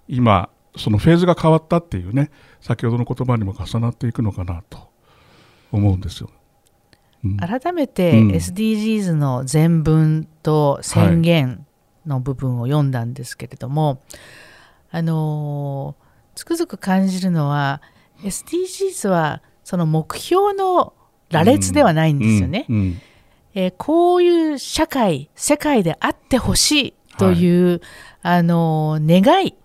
[0.07, 4.89] 今そのフェーズが変わったっていうね先ほどの言葉にも重なっていくのかなと
[5.71, 6.29] 思うんですよ。
[7.23, 11.65] うん、改めて SDGs の全文と宣言
[12.05, 13.97] の部分を読んだんですけれども、はい、
[14.99, 15.95] あの
[16.35, 17.81] つくづく感じるのは
[18.23, 20.93] SDGs はその目標の
[21.29, 22.65] 羅列ではないんですよね。
[22.69, 23.01] うんうん。
[23.55, 27.81] えー、こういう社会世界であってほしいという、はい、
[28.21, 29.55] あの願い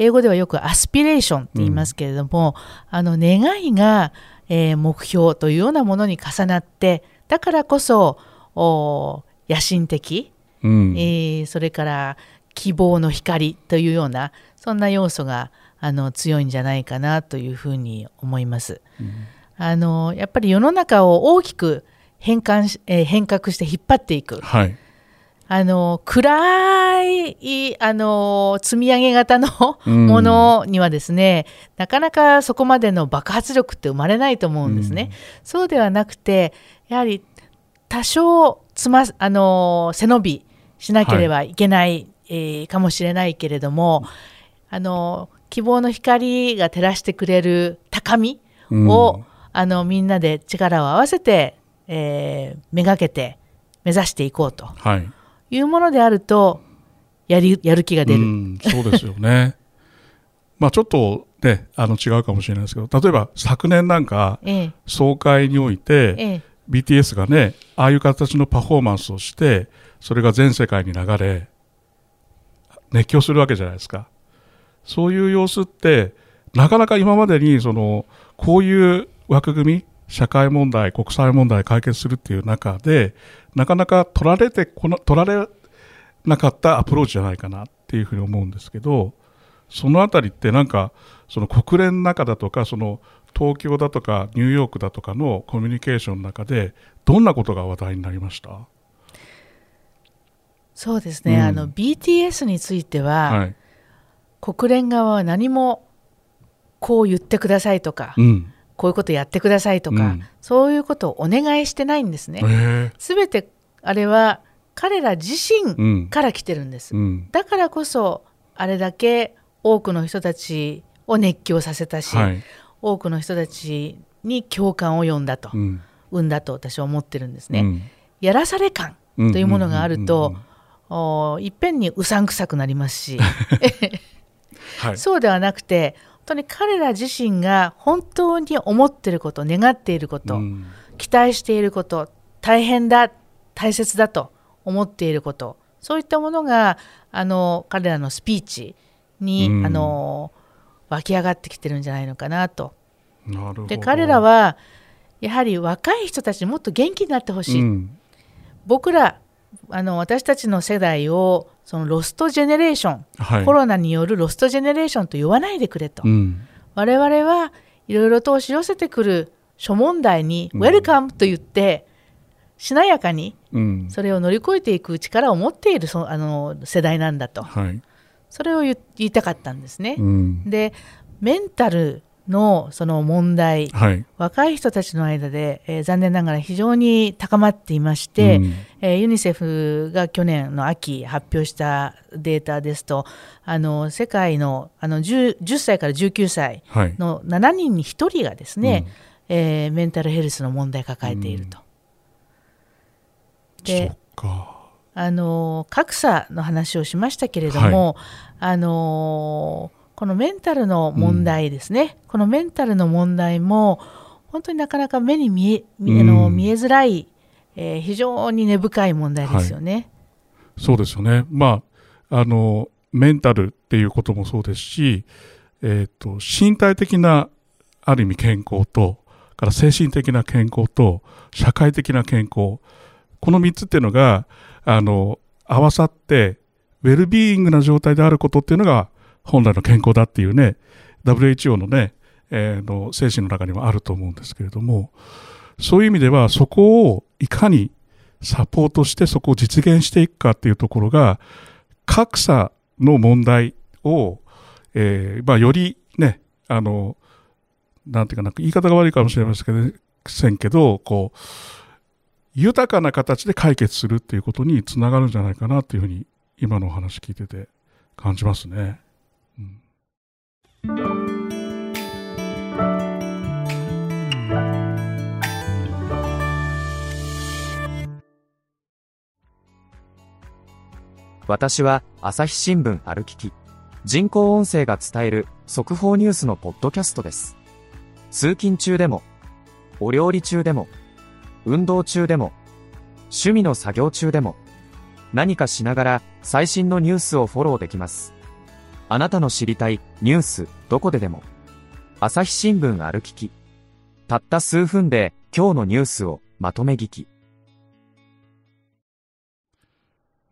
[0.00, 2.54] 英語ではよくアスピレーションって言いますけれども、
[2.90, 4.14] うん、あの願いが、
[4.48, 8.18] えー、目標というようなものに重なってだからこそ
[8.56, 10.32] 野心的、
[10.62, 12.16] うん、えー、それから
[12.54, 18.80] 希望の光というようなそんな要素があの強いんじゃないかなというふうに思います。
[18.98, 19.12] うん、
[19.56, 21.84] あのやっぱり世の中を大きく
[22.18, 24.76] 変換えー、変革して引っ張っていく、はい、
[25.52, 29.48] あの暗いあの積み上げ型の
[29.84, 31.44] ものにはですね、
[31.76, 35.10] なかなかそこまでの爆発力って生まれないと思うんですね。
[35.42, 36.52] そうではなくて
[36.86, 37.20] やはり
[37.88, 40.46] 多少つまあの背伸び
[40.78, 41.52] しなければい。
[41.52, 44.04] けない、はい、えー、かもしれないけれども
[44.70, 51.56] あの希望の光が照らしてくれる高みを、うん、あのみんなで力を合わせて
[51.92, 53.36] えー、めがけて
[53.82, 54.66] 目指していこうと。
[54.96, 55.10] い
[55.58, 56.60] うものであると
[57.26, 59.56] やりやる気が出る、そうですよね。
[60.58, 69.68] まあちょっとねあの違うかもしれないですけど例えば昨年なんか、ええ、総会において、ええ、BTS がねああいう形のパフォーマンスをして
[70.00, 71.48] それが全世界に流れ
[72.92, 74.08] 熱狂するわけじゃないですか。
[74.84, 76.14] そういう様子って
[76.54, 83.14] なかなか今までにそのこういう枠組み社会問題、国際問題解決するっていう中で、
[83.54, 85.48] なかなか取られてこの、取られ
[86.26, 89.14] なかったアプローチじゃないかなっていうふうに思うんですけど、
[89.68, 90.92] そのあたりってなんか、
[91.28, 93.00] その国連の中だとか、その
[93.38, 98.66] 東京だとかニューヨークだとかのコミュニケーションの中で、どんなことが話題になりました？
[100.74, 103.54] そうですね、うん、あの BTS については、はい、
[104.40, 105.86] 国連側は何も
[106.80, 112.94] こう言ってくださいとか、うんこういうことやってくださいとか、うん、そういうことをお願いしてないんですね。
[112.96, 113.50] すべて
[113.82, 114.40] あれは
[114.74, 122.42] 彼ら自身から来てるんです、うん、だからこそあれだけ多くの人たちを熱狂させたし、はい、
[122.80, 127.60] 多くの人たちに共感を呼んだと、うん、生んだと私は思ってるんですね。
[127.60, 127.82] うん、
[128.22, 130.36] やらされ感というものがあると、
[131.38, 133.18] いっぺんにうさんくさくなりますし、
[134.80, 135.96] はい、 そうではなくて
[136.30, 140.66] 当に彼ら自身が本当に思っていること願っていること、うん、
[140.98, 143.10] 期待していること大変だ
[143.54, 144.32] 大切だと
[144.64, 146.78] 思っていることそういったものが
[147.10, 148.74] あの彼らのスピーチ
[149.20, 149.66] に、うん。
[149.66, 150.32] あの
[150.88, 152.74] 湧き上がってきてるんじゃないのかなと。
[153.26, 153.66] なるほど。
[153.66, 154.56] で彼らは
[155.20, 157.98] やはり若い人たちにもっと元気になってほしい、うん。
[158.66, 159.20] 僕ら
[159.68, 163.44] あの私たちの世代をそのロストジェネレーション、はい。
[163.44, 166.44] コロナによるロストジェネレーションと言わないでくれと、うん。
[166.74, 167.52] 我々は
[167.86, 170.64] いろいろと押し寄せてくる諸問題に、うん。
[170.64, 171.86] ウェルカムと言って
[172.58, 173.88] しなやかにうん。
[173.88, 177.44] それを乗り越えていく力を持っているそあの世代なんだと。
[177.44, 177.80] はい。
[178.30, 179.94] それを言言いたかったんですね。
[179.96, 180.50] うん。
[180.50, 180.72] で
[181.20, 183.68] メンタルのその問題。
[183.68, 184.04] はい。
[184.16, 188.54] 若い人たちの間で、えー残念ながら非常に高まっていまして、うん。
[188.80, 193.04] えーユニセフが去年の秋発表したデータですと
[193.44, 196.94] あの世界のあの 10, 10歳から19歳はい。
[196.98, 198.86] の7人に1人がですね、
[199.28, 201.58] えーメンタルヘルスの問題を抱えていると。
[203.58, 204.56] そでっか。
[204.92, 207.96] あの格差の話をしましたけれども、
[208.40, 213.78] あのこのメンタルの問題ですね、このメンタルの問題も
[214.28, 217.06] 本当になかなか目に見え見あのうん見えづらい、
[217.54, 219.90] えー非常に根深い問題ですよね。
[220.56, 221.26] そうですよね。
[221.28, 221.60] ま
[222.08, 225.04] あ、あの、メンタルっていうこともそうですし、
[225.60, 227.28] えっ、と、身体的な、
[227.82, 229.04] ある意味健康と、
[229.36, 232.58] から精神的な健康と、社会的な健康。
[233.20, 234.26] この3つっていうのが、
[234.64, 236.38] あの、合わさって、
[236.84, 238.88] ウェルビーイングな状態であることっていうのが、
[239.22, 240.56] 本来の健康だっていうね、
[241.04, 241.94] WHO のね、
[242.30, 244.90] えーの精神の中にもあると思うんですけれども、
[245.58, 247.70] そういう意味では、そこをいかに
[248.22, 251.20] サポートしてそこを実現していくかっていうところが、
[251.86, 253.54] 格差の問題
[253.84, 254.18] を、
[254.74, 256.96] えーまあ、よりね、あの、
[257.86, 261.18] なんていうかな、言い方が悪いかもしれませんけど、こう、
[262.34, 266.06] 豊かな形で解決するっていうことにつながるんじゃないかなっていうふうに、
[266.38, 267.48] 今のお話聞いてて
[267.96, 268.80] 感じますね。
[281.26, 283.32] 私は朝日新聞歩きき。
[283.84, 287.36] 人工音声が伝える速報ニュースのポッドキャストです。
[288.10, 289.02] 通勤中でも、
[289.78, 290.66] お料理中でも、
[291.46, 292.32] 運動中でも、
[293.04, 294.34] 趣味の作業中でも、
[295.12, 298.12] 何かしながら最新のニュースをフォローできます。
[298.92, 301.22] あなたの知りたいニュースどこででも。
[302.00, 303.30] 朝日新聞歩きき。
[304.08, 307.06] たった数分で今日のニュースをまとめ聞き。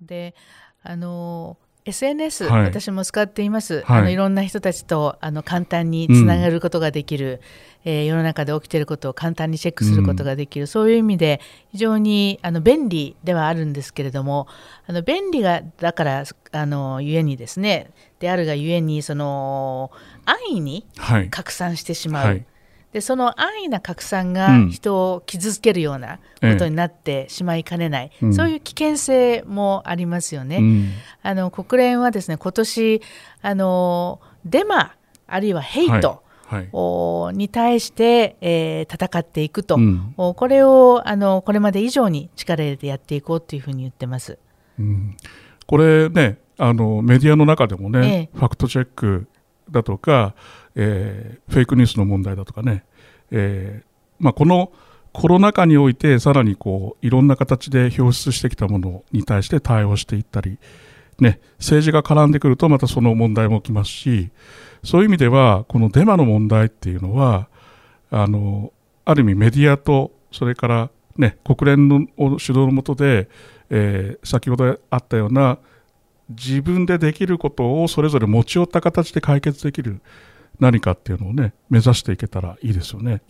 [0.00, 0.34] で
[0.82, 7.40] あの SNS、はい私も使っています、はいい、あのいろんな人たちとあの簡単につながることができる、
[7.84, 14.46] えー世の中で起きていることを簡単にチェックすることができる、そういう意味で非常にあの便利ではあるんですけれども
[14.86, 19.90] あの便利がだからあのゆえにですねであるがゆえにその
[20.24, 21.30] 安易にはい。
[21.30, 22.44] 拡散してしまう、はい。
[22.92, 30.56] でその安易な拡散がうん人を傷つけるようなことになってしまいかねない、うんそういう危険性もありますよね。
[30.56, 30.90] うん
[31.22, 33.02] あの国連はですね今年
[33.42, 34.94] あのデマ
[35.26, 36.27] あるいはヘイト、はい。
[36.72, 40.14] おに対して、えー戦っていくと、うん。
[40.16, 44.38] おこれをあのこれまで以上に力入れてやっていこうというふうに言ってます。
[44.78, 45.16] うん。
[45.66, 48.38] これね、あのメディアの中でもね、え。
[48.38, 49.28] ファクトチェック
[49.70, 50.34] だとか、
[50.74, 52.84] えーフェイクニュースの問題だとかね、
[53.30, 54.72] えーまあ、この
[55.12, 60.58] コロナ禍においてさらにこういろんな形で表出してきたものに対して対応していったり、
[61.20, 64.30] ね、政治が絡んでくるとまたその問題も起きますし
[64.84, 67.48] そういう意味ではこのデマの問題っていうのは
[68.10, 68.72] あの
[69.04, 72.06] ある意味メディアとそれから、ね、国連の
[72.38, 73.28] 主導のもとで、
[73.70, 75.58] えー先ほどあったような
[76.28, 80.00] 自分でできることをそれぞれ持ち寄った形で解決できる
[80.60, 83.22] 何かっていうのをね目指していけたらいいですよね。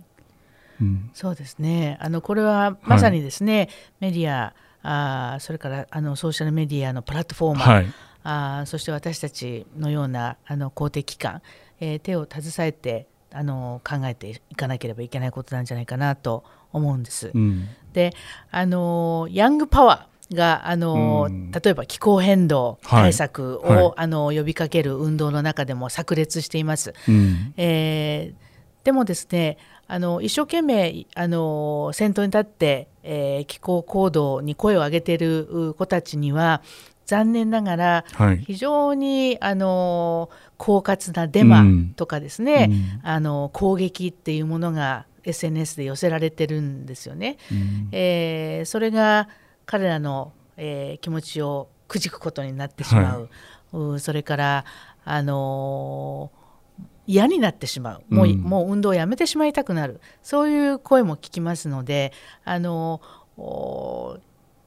[0.81, 1.11] うん。
[1.14, 1.98] そうですね。
[2.01, 3.69] あのこれはまさにですね、
[4.00, 7.87] メディアあーそれからあのソーシャルメディアのプラットフォーマー、はい、
[8.24, 11.42] あーそして私たちのようなあの公的機関、
[11.81, 17.31] えー手を携えてあの考えていかなければいけないことなんじゃないかなと思うんです。
[17.35, 17.68] うん。
[17.92, 18.14] で
[18.50, 21.50] あのヤングパワーがあの、うん。
[21.50, 23.92] 例えば気候変動対策を、はいはい。
[23.96, 26.94] あの呼びかける運動の中でも炸裂しています。
[27.08, 27.54] うん。
[27.56, 28.48] えー
[28.85, 29.58] でもですね
[29.91, 36.63] あの一生懸命あの先頭に立って、えー気候行動に声を上げている子たちには
[37.07, 38.39] 残念ながらはい。
[38.39, 40.29] 非常にあの
[40.59, 41.65] 狡猾なデマ
[41.97, 42.75] とかですね、う
[43.07, 43.11] ん。
[43.11, 47.39] あの攻撃っていうものが SNS で寄せられてるんですよね。
[47.51, 47.89] うん。
[47.93, 49.29] えーそれが
[49.65, 53.29] 彼らの、えー気持ちをくじくことになってしまう、
[53.73, 54.65] はい、それから
[55.05, 56.38] あのー、
[57.09, 58.15] 嫌になってしまう。
[58.15, 60.00] もううん、もう運動をやめてしまいたくなる。
[60.23, 62.13] そういう声も聞きますので、
[62.44, 64.21] あのー、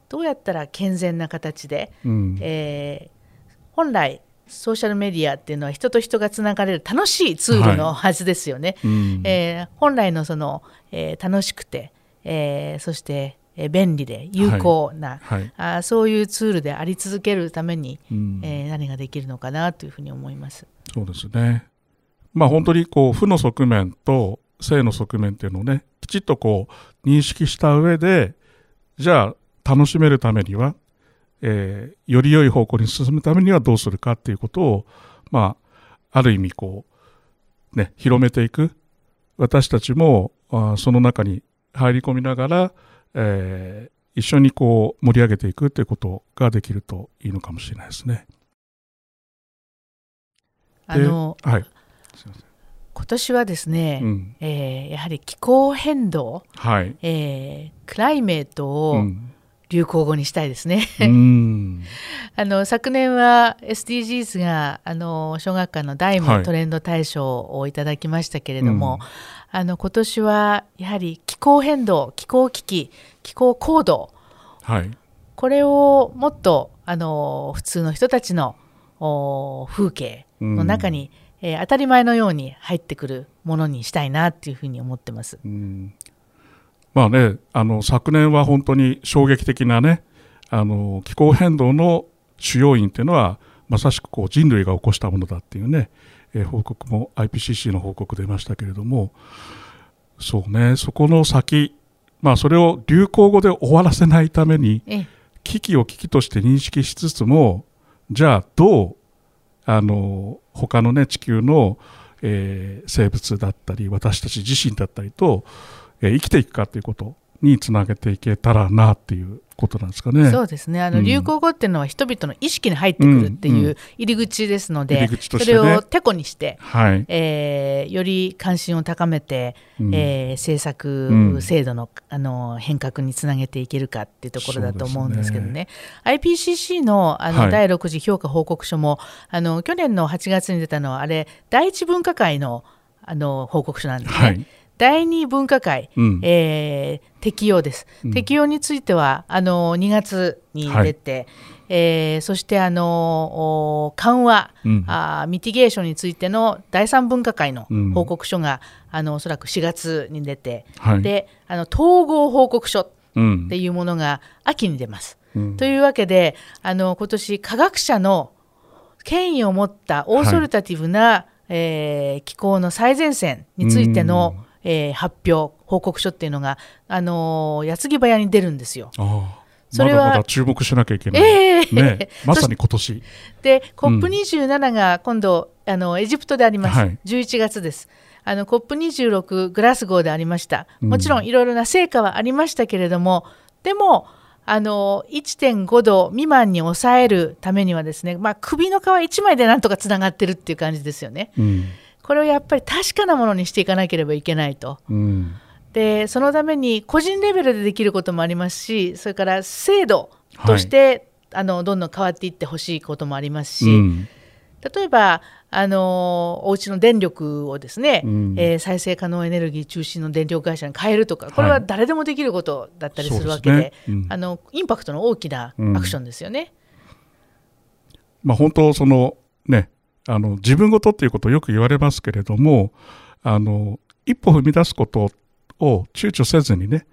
[0.08, 8.76] どうやったら健全な形で、うん、えー、本来ソーシャルメディアっていうのは人と人がつながれる楽しいツールのはずですよね。
[8.82, 8.90] はい。
[8.90, 11.92] うん、えー、本来のその、えー、楽しくて、
[12.24, 15.40] えー、そしてえ便利で有効な、はい。
[15.40, 20.66] はい、あそういうツールであり続けるために、うん、えー、何ができるのかなというふうに思います。
[20.92, 21.66] そうですね。
[22.32, 26.68] まあ本当にこう負の側面と正の側面っていうのをねきちっとこ
[27.04, 28.34] う認識した上で
[28.98, 29.34] じゃ
[29.66, 30.74] あ楽しめるためには、
[31.40, 34.86] えー、より良い方向に進むためにはどうするかっていうことを
[35.30, 35.56] ま
[36.12, 36.84] あある意味こ
[37.74, 38.70] うね広めていく
[39.36, 41.42] 私たちもあその中に
[41.74, 42.72] 入り込みながら
[43.14, 48.26] えー、一緒にこう盛り上げていくということができるといいのかもしれないですね。
[50.86, 51.64] あの、はい、
[52.94, 56.94] 今年はですね、うん、えー、やはり気候変動、はい。
[57.02, 59.02] えー、クライメートを
[59.70, 60.86] 流行語にしたいですね。
[61.00, 61.82] うん、
[62.36, 68.98] あの昨年は SDGs があの小学館の大務トレンド大賞をいただきましたけれども、
[69.50, 72.90] あの今年はやはり気候変動気候危機
[73.22, 74.10] 気候行動、
[74.62, 74.90] はい、
[75.34, 78.56] これをもっとあの普通の人たちの
[79.70, 85.38] 風景の中に、うん、えー、当たり前のように入ってくるものにしたいなっていうふうに思ってます。
[85.44, 85.92] うん、
[86.94, 90.02] まあね、あの昨年は本当に衝撃的なね
[90.48, 92.06] あの気候変動の
[92.38, 93.38] 主要因というのは
[93.68, 95.90] まさしくこう人類が起こしたものだっていうね
[96.34, 99.12] えー、報告も IPCC の報告出ましたけれども
[100.18, 101.74] そうねそこの先
[102.20, 104.82] まあそれを流行語で終わらせないために
[105.42, 107.64] 危機を危機として認識しつつも
[108.10, 108.96] じゃあどう
[109.64, 111.78] あの他のね地球の、
[112.22, 115.44] えー、生物だったり私たち自身だったりと、
[116.00, 120.30] えー、生きていくかということにつなげていけたらなっていうことなんですかね。
[120.30, 120.82] そうですね。
[120.82, 135.52] あの、流行語っていうのは人々の意識に入ってくるっていう入り口ですので、うんうんね、それをてこにして、はい、えー、より関心を高めて、うん、えー、政策制度の,、あの変革につなげていけるかっていうところだと思うんですけどね。
[135.52, 135.68] ね。
[136.04, 138.98] IPCC のあの、はい、第6次評価報告書も
[139.28, 142.64] あの去年の8月に出たのはあれ第一分科会の
[143.04, 144.18] あの報告書なんですね。
[144.18, 144.46] はい。
[144.78, 151.26] 第二分科会、うん、えー、適用です、うん、適用についてはあの2月に出て、はい、
[151.68, 158.60] えー、そしてあの緩和、うん、あミティゲーションについての第三分科会の報告書が、
[158.92, 162.90] うん、あのおそらく4月に出て、はい、であの統合報告書っ
[163.48, 165.16] ていうものが秋に出ます。
[165.56, 168.32] というわけであの今年科学者の
[169.04, 176.58] 権威を持ったオーソリタティブな、はい、えー、気候の最前線についての、うんえー、発表報告書っていうのが、
[176.88, 178.90] あのー、矢継ぎ早に出るんですよ。
[179.70, 183.02] それはまだまだ注目しなきゃいけない、えー、ね、 まさに今年。
[183.42, 187.88] で COP27 が今度、うん、あのエジプトであります、はい、11月です。
[188.24, 190.66] あの COP26 グラスゴーでありました。
[190.80, 193.24] もちろんいろいろな成果はありましたけれども、
[193.62, 194.06] でも
[194.44, 201.32] あの1.5度未満に抑えるためにはですね、まあ、首の皮1枚でなんとかつながってるっていう感じですよね。
[201.38, 201.64] うん
[202.12, 204.78] これをやっぱり確かなものにしていかなければいけないと。
[204.90, 205.34] うん。
[205.72, 210.10] でそのために個人レベルでできることもありますしそれから制度
[210.46, 211.02] として、はい、
[211.40, 214.08] あのどんどん変わっていってほしいこともありますし、うん、
[214.74, 223.72] 例えばあのお家の電力をですね、うん、えー、再生可能エネルギー中心の電力会社に変えるとかこれは誰でもできることだったりするわけではいでね。
[223.88, 226.52] うん、あのインパクトの大きなアクションですよね。
[228.22, 229.70] まあ、本当そのね
[230.08, 232.72] あの、自分ごとっていうことをよく言われますけれども、
[233.22, 235.10] あの、一歩踏み出すこと
[235.60, 236.86] を躊躇せずにね、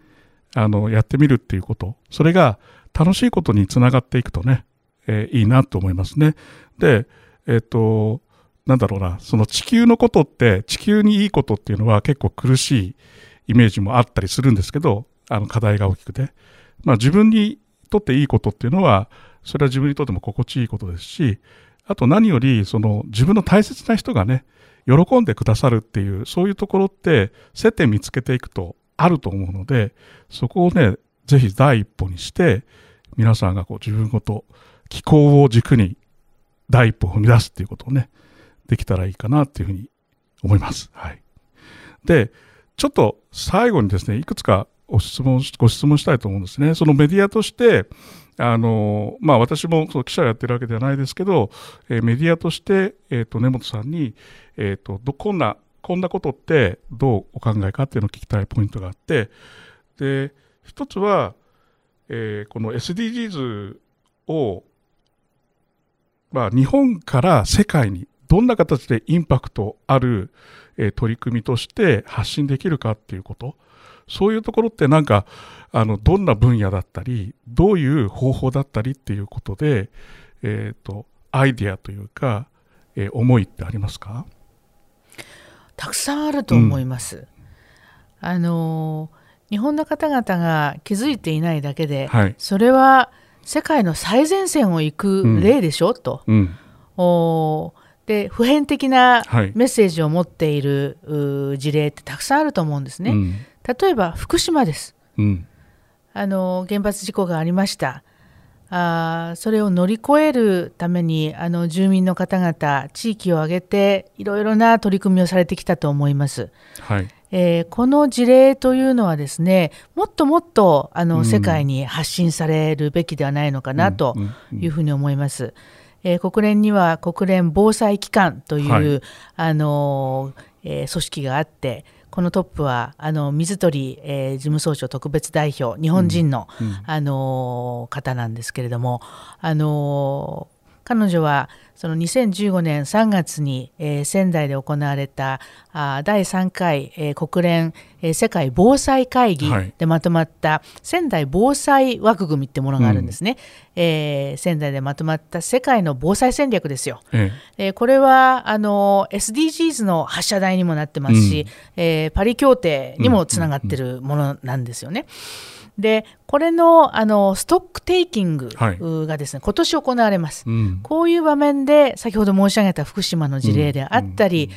[0.55, 2.59] あの、やってみるっていうこと、それが
[2.93, 4.65] 楽しいことにつながっていくとね、
[5.07, 6.35] えー、いいなと思いますね。
[6.77, 7.07] で、
[7.47, 8.21] えっ、ー、と、
[8.65, 12.95] なんだろうな、その地球のことって、地球にいいことっていうのは結構苦しい
[13.47, 16.31] イメージもあったりするんですけど、あの課題が大きくて。
[16.83, 19.09] まあ自分にとっていいことっていうのは、
[19.43, 21.39] それは自分にとっても心地いいことですし、
[21.89, 24.45] あと何より、その自分の大切な人がね、
[24.85, 29.95] 喜んでくださるっていう、そういうところって接点見つけていくとあると思うので、
[30.29, 32.61] そこをね、ぜひ第一歩にして、
[33.17, 34.45] 皆さんがこう自分ごと
[34.87, 35.97] 気候を軸に
[36.69, 38.11] 第一歩を踏み出すっていうことをね、
[38.67, 39.89] できたらいいかなっていうふうに
[40.43, 40.91] 思います。
[40.93, 41.23] はい。
[42.05, 42.31] で、
[42.77, 46.75] ちょっと最後にですね、いくつかお質問ご質問したいと思うんですね。
[46.75, 47.87] そのメディアとして
[48.41, 51.51] あのまあ、私もその記者をやってるわけではないですけど、
[51.89, 54.15] え、メディアとして、えーと、根本さんに、
[54.55, 59.29] えーと、どこんなこんなことってどうお考えかっていうのを聞きたいポイントがあって
[59.97, 60.33] で
[60.63, 61.33] 一つは、
[62.07, 63.75] えー、この SDGs
[64.27, 64.63] を、
[66.31, 70.31] まあ、日本から世界にどんな形でインパクトある、
[70.77, 73.55] えー、取り組みとして発信できるかっていうこと。
[74.09, 75.25] そういうところってなんか
[75.71, 79.89] あのどんな分野だったりどういう方法だったりっていうことで、
[80.41, 82.47] えーと、アイディアというか、
[82.95, 84.25] えー、思いってありますか？
[85.77, 87.17] たくさんあると思います。
[87.17, 87.25] うん、
[88.27, 89.09] あの
[89.49, 93.11] 日本の方々が気づいていないだけで、はい、それは
[93.43, 96.23] 世界の最前線を行く例でしょ、うん、と。
[96.27, 96.55] うん、
[96.97, 97.73] お
[98.05, 103.13] で普遍的なメッセージを持っている、はい、事例ってたくさんあると思うんですね。
[103.67, 104.95] 例えば福島です。
[106.13, 108.03] あの原発事故がありました。
[108.71, 116.51] あそれを乗り越えるためにあの住民の方々地域を挙げていろいろな取り組みをされてきたと思います。
[116.81, 124.15] はいえー、この事例というのはですねもっともっとあの、うん、世界に発信されるべきではないのかなと
[124.51, 125.53] いうふうに思います。
[126.03, 129.01] えー、国連には国連防災機関という、はい、
[129.35, 130.33] あの
[130.63, 131.85] えー、組織があって
[132.19, 136.67] このトップはあの水鳥、えー、事務総長特別代表日本人のうん。
[136.67, 138.99] うん、あの方なんですけれども
[139.39, 140.49] あの
[140.89, 145.39] 彼女はその2015年3月に、えー、仙台で行われた
[145.71, 153.37] あ第3回、えー、国連、えー、世界防災会議でまとまった仙台防災枠組みってものがあるんですね、
[153.75, 157.69] うん、えー、仙台でまとまった世界の防災戦略ですよ、ええ。
[157.69, 161.45] ー、これはあの SDGs の発射台にもなってますし、
[161.77, 165.05] うん、えー、パリ協定にもつながってるものなんですよね。
[165.53, 174.51] うんでこれのあのストックテイキングがですね、はい、今年行われます、うん、こういう場面で先ほど申し上げた福島の事例であったり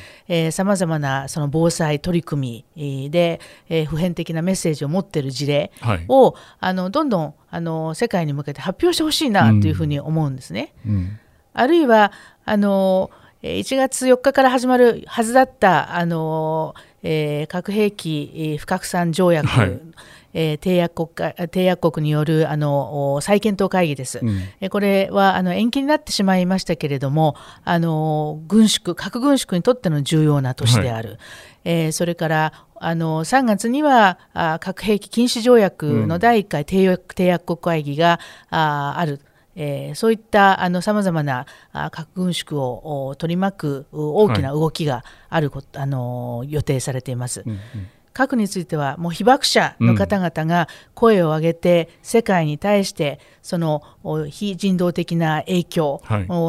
[0.51, 5.71] さまざまなその防災取り組みで、えー、普遍的なメッセージを持っている事例
[6.09, 10.73] を、はい、あのどんどんあの世界に向けて発表してほしいなというふうに思うんですね。
[10.85, 10.95] うん。
[10.95, 11.19] うん、
[11.53, 12.11] あるいは
[12.45, 13.09] あの
[13.43, 19.79] 1月4日から始まるはずだったあの、えー、核兵器不拡散条約、はい
[20.33, 31.19] えー、締約国締約国によるあの再検討会議です、うん、これはあの延期になってしまいましたけれどもあの軍縮核軍縮にとっての重要な年である、はい、
[31.65, 38.19] えー、それからあの3月にはあ核兵器禁止条約の第1回締約,、締約国会議が
[38.49, 39.21] あある。
[39.55, 41.45] えー、そういったさまざまな
[41.91, 47.43] 核軍縮を取り巻く大きな動きがある、はい、あの予定されています。
[47.45, 47.59] うんうん
[48.13, 53.83] 核についてはもう被爆者の方々が声を上げて世界に対してその
[54.29, 56.01] 非人道的な影響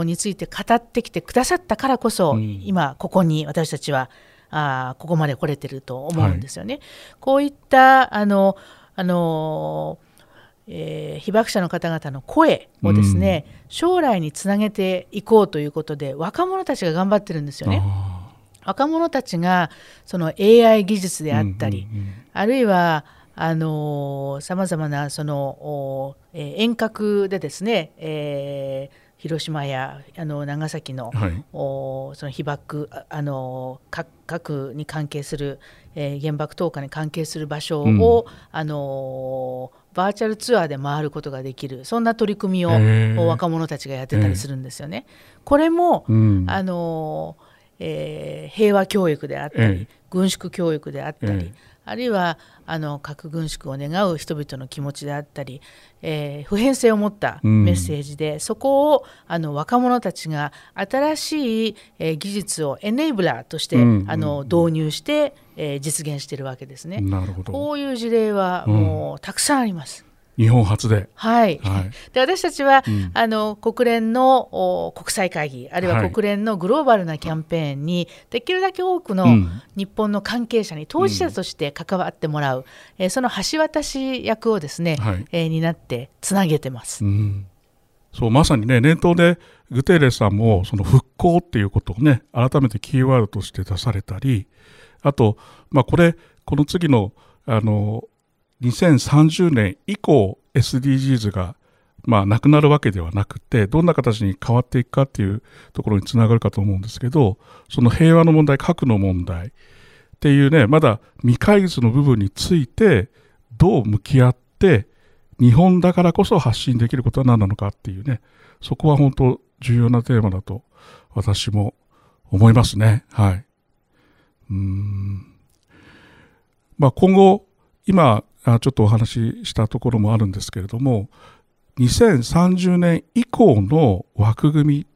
[0.05, 4.11] について語ってきてくださったからこそ、今ここに私たちは
[4.51, 6.75] あここまで来れてると思うんですよね。
[6.75, 6.83] はい、
[7.21, 8.57] こういったあの
[8.97, 9.99] あの
[10.67, 17.83] えー、被爆者の方々の声をですね、うん、将来につなげていこうということで若者たちが頑張ってるんですよね。
[18.65, 19.71] 若者たちが
[20.05, 23.05] その AI 技術であったり、うんうんうん、あるいは
[23.37, 35.59] さまざまなその、えー、遠隔でですね、えー、広島やあの長崎のはい、おその被爆あの核に関係する、
[35.97, 45.07] えー、原爆投下に関係する場所を、うん、あのバーチャルツアーで回ることができるそんな取り組みを若者たちがやってたりするんですよね。
[45.45, 47.37] これも、うん、あの
[47.79, 51.53] えー、平和教育であったり、ええ、軍縮教育であったり、え、
[51.85, 55.61] あるいはあの核軍縮を願う人々の気持ちであったり、
[56.03, 67.03] えー、普遍性を持ったメッセージで、うん、そこをあの若者たちが新しい、えー、技術をエネーブラーとして、うん、あの導入して、えー、実現しているわけですね。
[67.45, 70.04] こういう事例はもう、たくさんあります。
[70.37, 71.09] 日本初で。
[71.15, 71.61] はい。
[71.63, 79.27] はい、で私たちは、うん、あの国連の国際会議あるいは国連のグローバルなキャンペーンに、はい、できるだけ多くの
[79.77, 82.65] 日本の関係者に当事者として関わってもらう、うん、
[82.99, 87.05] えー、その橋渡し役をですね、はい、えー、担ってつなげてます。
[87.05, 87.47] うん
[88.15, 89.39] そうまさにね念頭で
[89.71, 94.47] グテーレスさんもその復興っていうことをね改めてキーワードとして出されたり
[95.03, 95.37] あと、
[95.71, 97.13] まあ、これこの次の
[97.47, 98.05] あの
[98.65, 101.57] 2030年以降 SDGs が
[102.05, 105.43] まあなくなるわけではなくてどんな形に変わっていくかっていう
[105.73, 107.39] ところにつながるかと思うんですけど
[107.71, 109.51] その平和の問題核の問題っ
[110.21, 113.09] ていうねまだ未解決の部分について
[113.57, 114.87] どう向き合って
[115.41, 118.21] 日本だからこそ発信できることは何なのかっていうね
[118.61, 120.63] そこは本当重要なテーマだと
[121.15, 121.75] 私も
[122.31, 123.05] 思いますね。
[123.13, 123.45] はい。
[124.51, 125.35] うん
[126.79, 127.47] まあ、今後
[127.87, 131.09] 今ちょっとお話ししたところもあるんですけれども
[131.79, 134.87] 2030年以降の枠組み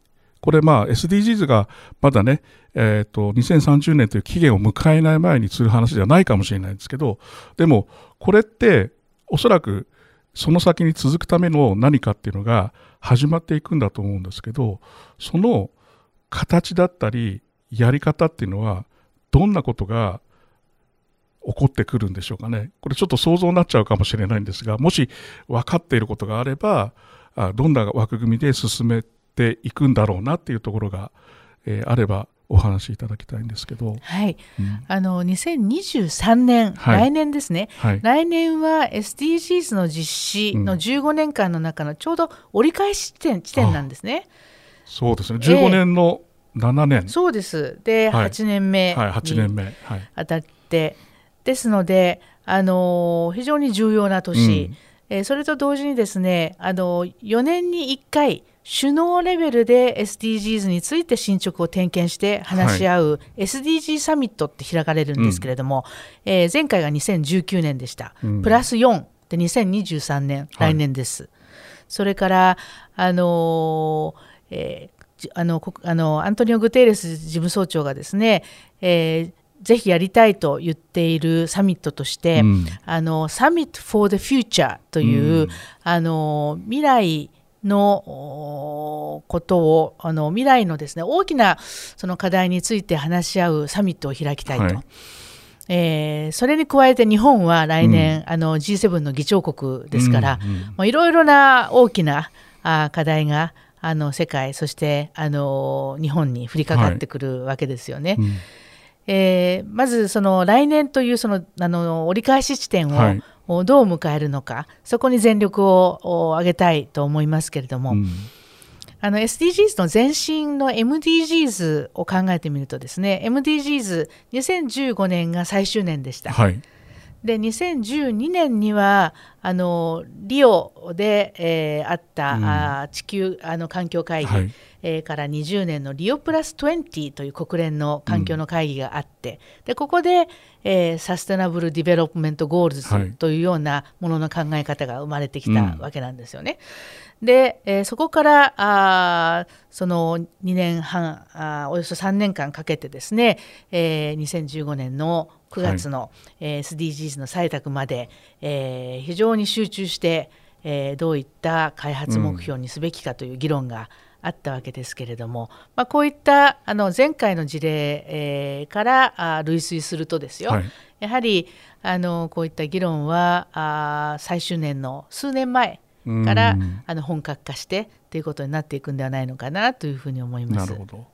[0.40, 1.68] これまあ SDGs が
[2.00, 2.42] まだね、
[2.74, 7.18] えー、と2030年という期限を迎えない前にする話ではないかもしれないんですけど
[7.56, 7.88] でも
[8.18, 8.90] これって
[9.26, 9.88] おそらく
[10.34, 14.80] その先に続くための何かっていうのが始まっていくんだと思うんですけど
[15.18, 15.70] その
[16.30, 18.84] 形だったりやり方っていうのは
[19.30, 20.20] どんなことが
[21.48, 22.70] 起こってくるんでしょうかね。
[22.80, 25.08] これちょっと想像になっちゃうかもしれないんですが、もし
[25.48, 26.92] 分かっていることがあれば、
[27.54, 29.02] どんな枠組みで進め
[29.34, 31.10] ていくんだろうなっていうところが、
[31.64, 33.96] えー、あればお話しいただきたいんですけど。
[34.00, 34.36] はい。
[34.58, 44.28] うん、あの2023年、はい、来年ですね、はい、来年は SDGs の実施の15年間の中のちょうど折り返し地点地点なんですね。
[44.84, 45.38] そうですね。
[45.38, 46.22] 15年の
[46.56, 46.98] 7年。
[46.98, 47.78] えー、そうです。
[47.84, 48.96] で、はい、8年目に
[50.16, 50.96] 当たって、
[51.48, 54.76] ですので、あの非常に重要な年、うん、
[55.08, 65.86] えー、それと同時にですね、あの4年に1回首脳レベルで SDGs について進捗を点検して話し合う SDG サミットって開かれるんですけれども、
[66.26, 71.22] うん、えー、前回が2019年でした、うん、プラス4で2023年、来年です。
[71.22, 71.30] はい、
[71.88, 72.58] それから、
[72.94, 74.14] あのー
[74.50, 78.44] えー、あのあのアントニオ・グテーレス事務総長がですね、
[78.82, 85.48] えー、ぜひやりたいと言っているサミットとして、うん、あの Summit for the Future という、うん、
[85.82, 87.30] あの未来
[87.64, 94.64] のことをあの未来のですね大きなその課題について話し合うサミットを開きたいと。
[94.64, 94.84] はい。
[95.70, 100.38] えー、それに加えて日本は来年、うん、あの G7 の議長国ですから、
[100.82, 102.30] いろいろな大きな
[102.62, 103.52] あ課題が
[103.82, 108.16] あの世界そしてあの日本に降りかかってくるわけですよね。
[108.18, 108.28] はい。
[108.28, 108.36] うん
[109.10, 112.88] えー、まずその来年というそのあの折り返し地点
[113.48, 118.06] をどう迎えるのか、はい、そこに全力を挙げたいと思いますけれども、うん、
[119.00, 126.30] あの SDGs の前身の MDGs を考えてみるとですね MDGs2015 年が最終年でした。
[126.32, 126.60] はい
[127.24, 129.12] で2012年には
[129.42, 134.52] あのリオで、えー、あった、うん、あ地球あの環境会議、はい、
[134.82, 140.28] えー、から20年のリオプラス20という国連の環境の会議があって、うん、でここで、
[140.62, 146.58] えー、 Sustainable Development Goals というようなものの考え方が生まれてきたわけなんですよね。
[147.20, 153.38] うん、で、えー、そこからあその2年半あおよそ3年間かけてですね、
[153.72, 158.08] えー、2015年の9月の、はい、えー、SDGs の採択まで、
[158.40, 160.30] えー、非常に集中して、
[160.64, 163.88] えー、どういった開発目標にすべきかという議論が、
[164.20, 170.64] あったわけですけれども、まあ、こういったあの前回の事例、えー、からあ類推するとですよ、はい、
[171.00, 171.46] やはり
[171.82, 175.80] あのこういった議論はあ最終年の数年前
[176.24, 180.70] からあの本格化してということになっていくんではないのかなというふうに思います。
[180.70, 181.06] なるほど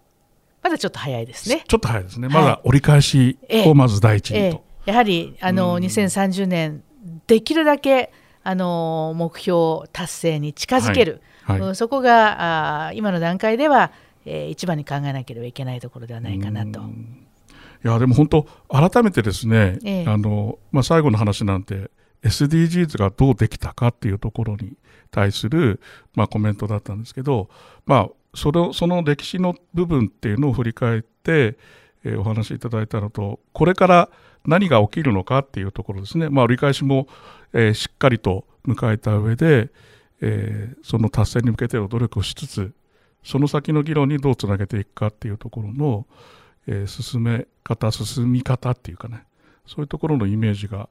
[0.64, 1.62] まだちょっと早いですね。
[1.68, 2.28] ちょっと早いですね。
[2.28, 4.42] まだ折り返しをまず第一にと。
[4.42, 6.82] えええ、やはりあの2030年
[7.26, 8.10] できるだけ
[8.42, 11.20] あの目標達成に近づける。
[11.42, 13.92] はいはい、そこがあ今の段階では、
[14.24, 16.80] えー、一番に考えなければいけないところではないかなと。
[16.80, 21.90] いやでも本当改めてですね、ええ、あのまあ、最後の話なんて
[22.22, 24.78] SDGs がどうできたかっていうところに
[25.10, 25.80] 対する、
[26.14, 27.50] まあ、コメントだったんですけど、
[27.84, 31.56] まあ、そのその歴史の部分っていうのを振り返って、
[32.04, 34.10] えー、お話しいただいたのとこれから
[34.46, 37.06] 何が起きるのかっていうところですね、まあ、折り返しも、
[37.52, 39.70] えー、しっかりと迎えた上で、
[40.20, 42.72] えー、その達成に向けての努力をしつつ
[43.22, 46.06] その先の議論にどうつなげていくかっていうところの、
[46.66, 49.24] えー、進め方進み方っていうかね
[49.66, 50.90] そういうところのイメージが、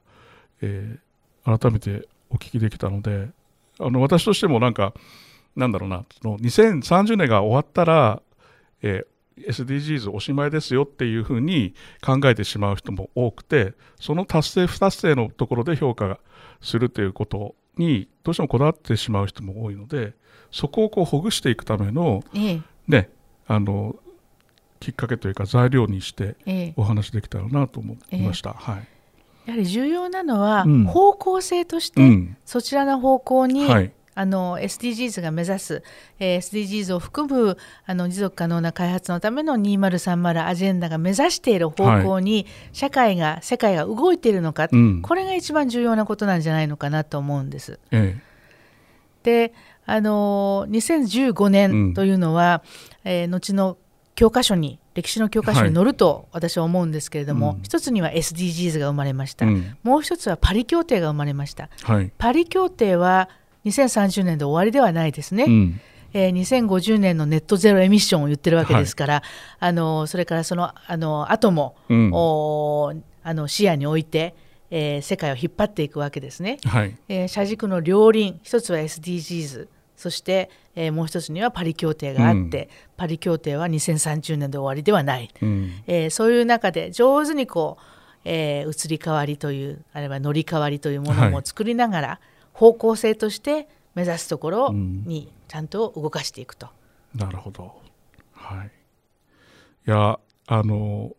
[0.60, 0.98] え、
[1.44, 3.28] 改めてお聞きできたので
[3.78, 4.94] あの私としてもなんか
[5.56, 8.22] なんだろうなその2030年が終わったら、
[8.82, 16.18] えー、SDGs おしまいですよっていうふうに考えてしまう人も多くてその達成不達成のところで評価
[16.60, 20.14] するということにどうしてもこだわってしまう人も多いので
[20.50, 22.22] そこをこうほぐしていくための,、
[22.86, 23.10] ね、
[23.46, 23.96] あの
[24.80, 26.36] きっかけというか材料にして
[26.76, 28.52] お話できたらなと思いました。
[28.52, 28.88] はい。
[29.46, 32.00] やはり重要なのは、方向性として、
[32.44, 33.66] そちらの方向に、
[34.14, 35.82] あの SDGs が目指す、
[36.18, 37.56] えー、SDGs を含む
[37.86, 47.78] あの持続可能な開発のための2030アジェンダが目指している方向に社会が、はい、世界が動いているのか、うん、これが一番重要なことなんじゃないのかなと思うんです。
[47.90, 48.16] え
[49.24, 49.54] え、で
[49.86, 52.62] あの2015年というのは、
[53.04, 53.76] うん、えー、後の
[54.14, 63.28] 教科書に歴史の教科書に載ると私は思うんですけれども、はい、一つには SDGs が生まれました、うん、もう一つはパリ協定が生まれました、はい、パリ協定は
[63.64, 65.44] 2030年で終わりではないですね。
[65.44, 65.80] うん。
[66.14, 69.22] えー、2050年のネットゼロエミッションを言ってるわけですから、はい、
[69.58, 72.94] あのそれからそのあの後も、うん、お
[73.24, 74.36] あの視野に置いて、
[74.70, 76.58] えー、世界を引っ張っていくわけですね。
[76.64, 87.82] はい、えー、車軸の両輪一つは SDGs そして、えー、もう一つにはパリ協定があって、うん、パリ協定は2030年で終わりではない、うん、えー、そういう中で上手にこう、
[88.24, 96.68] えー、移り変わりというあるいは乗り換わりというものも作りながら、はい方向性として目指すところにちゃんと動かしていくと。
[97.14, 97.74] うん、なるほど。
[98.32, 98.70] はい。
[99.86, 101.12] いや、あの、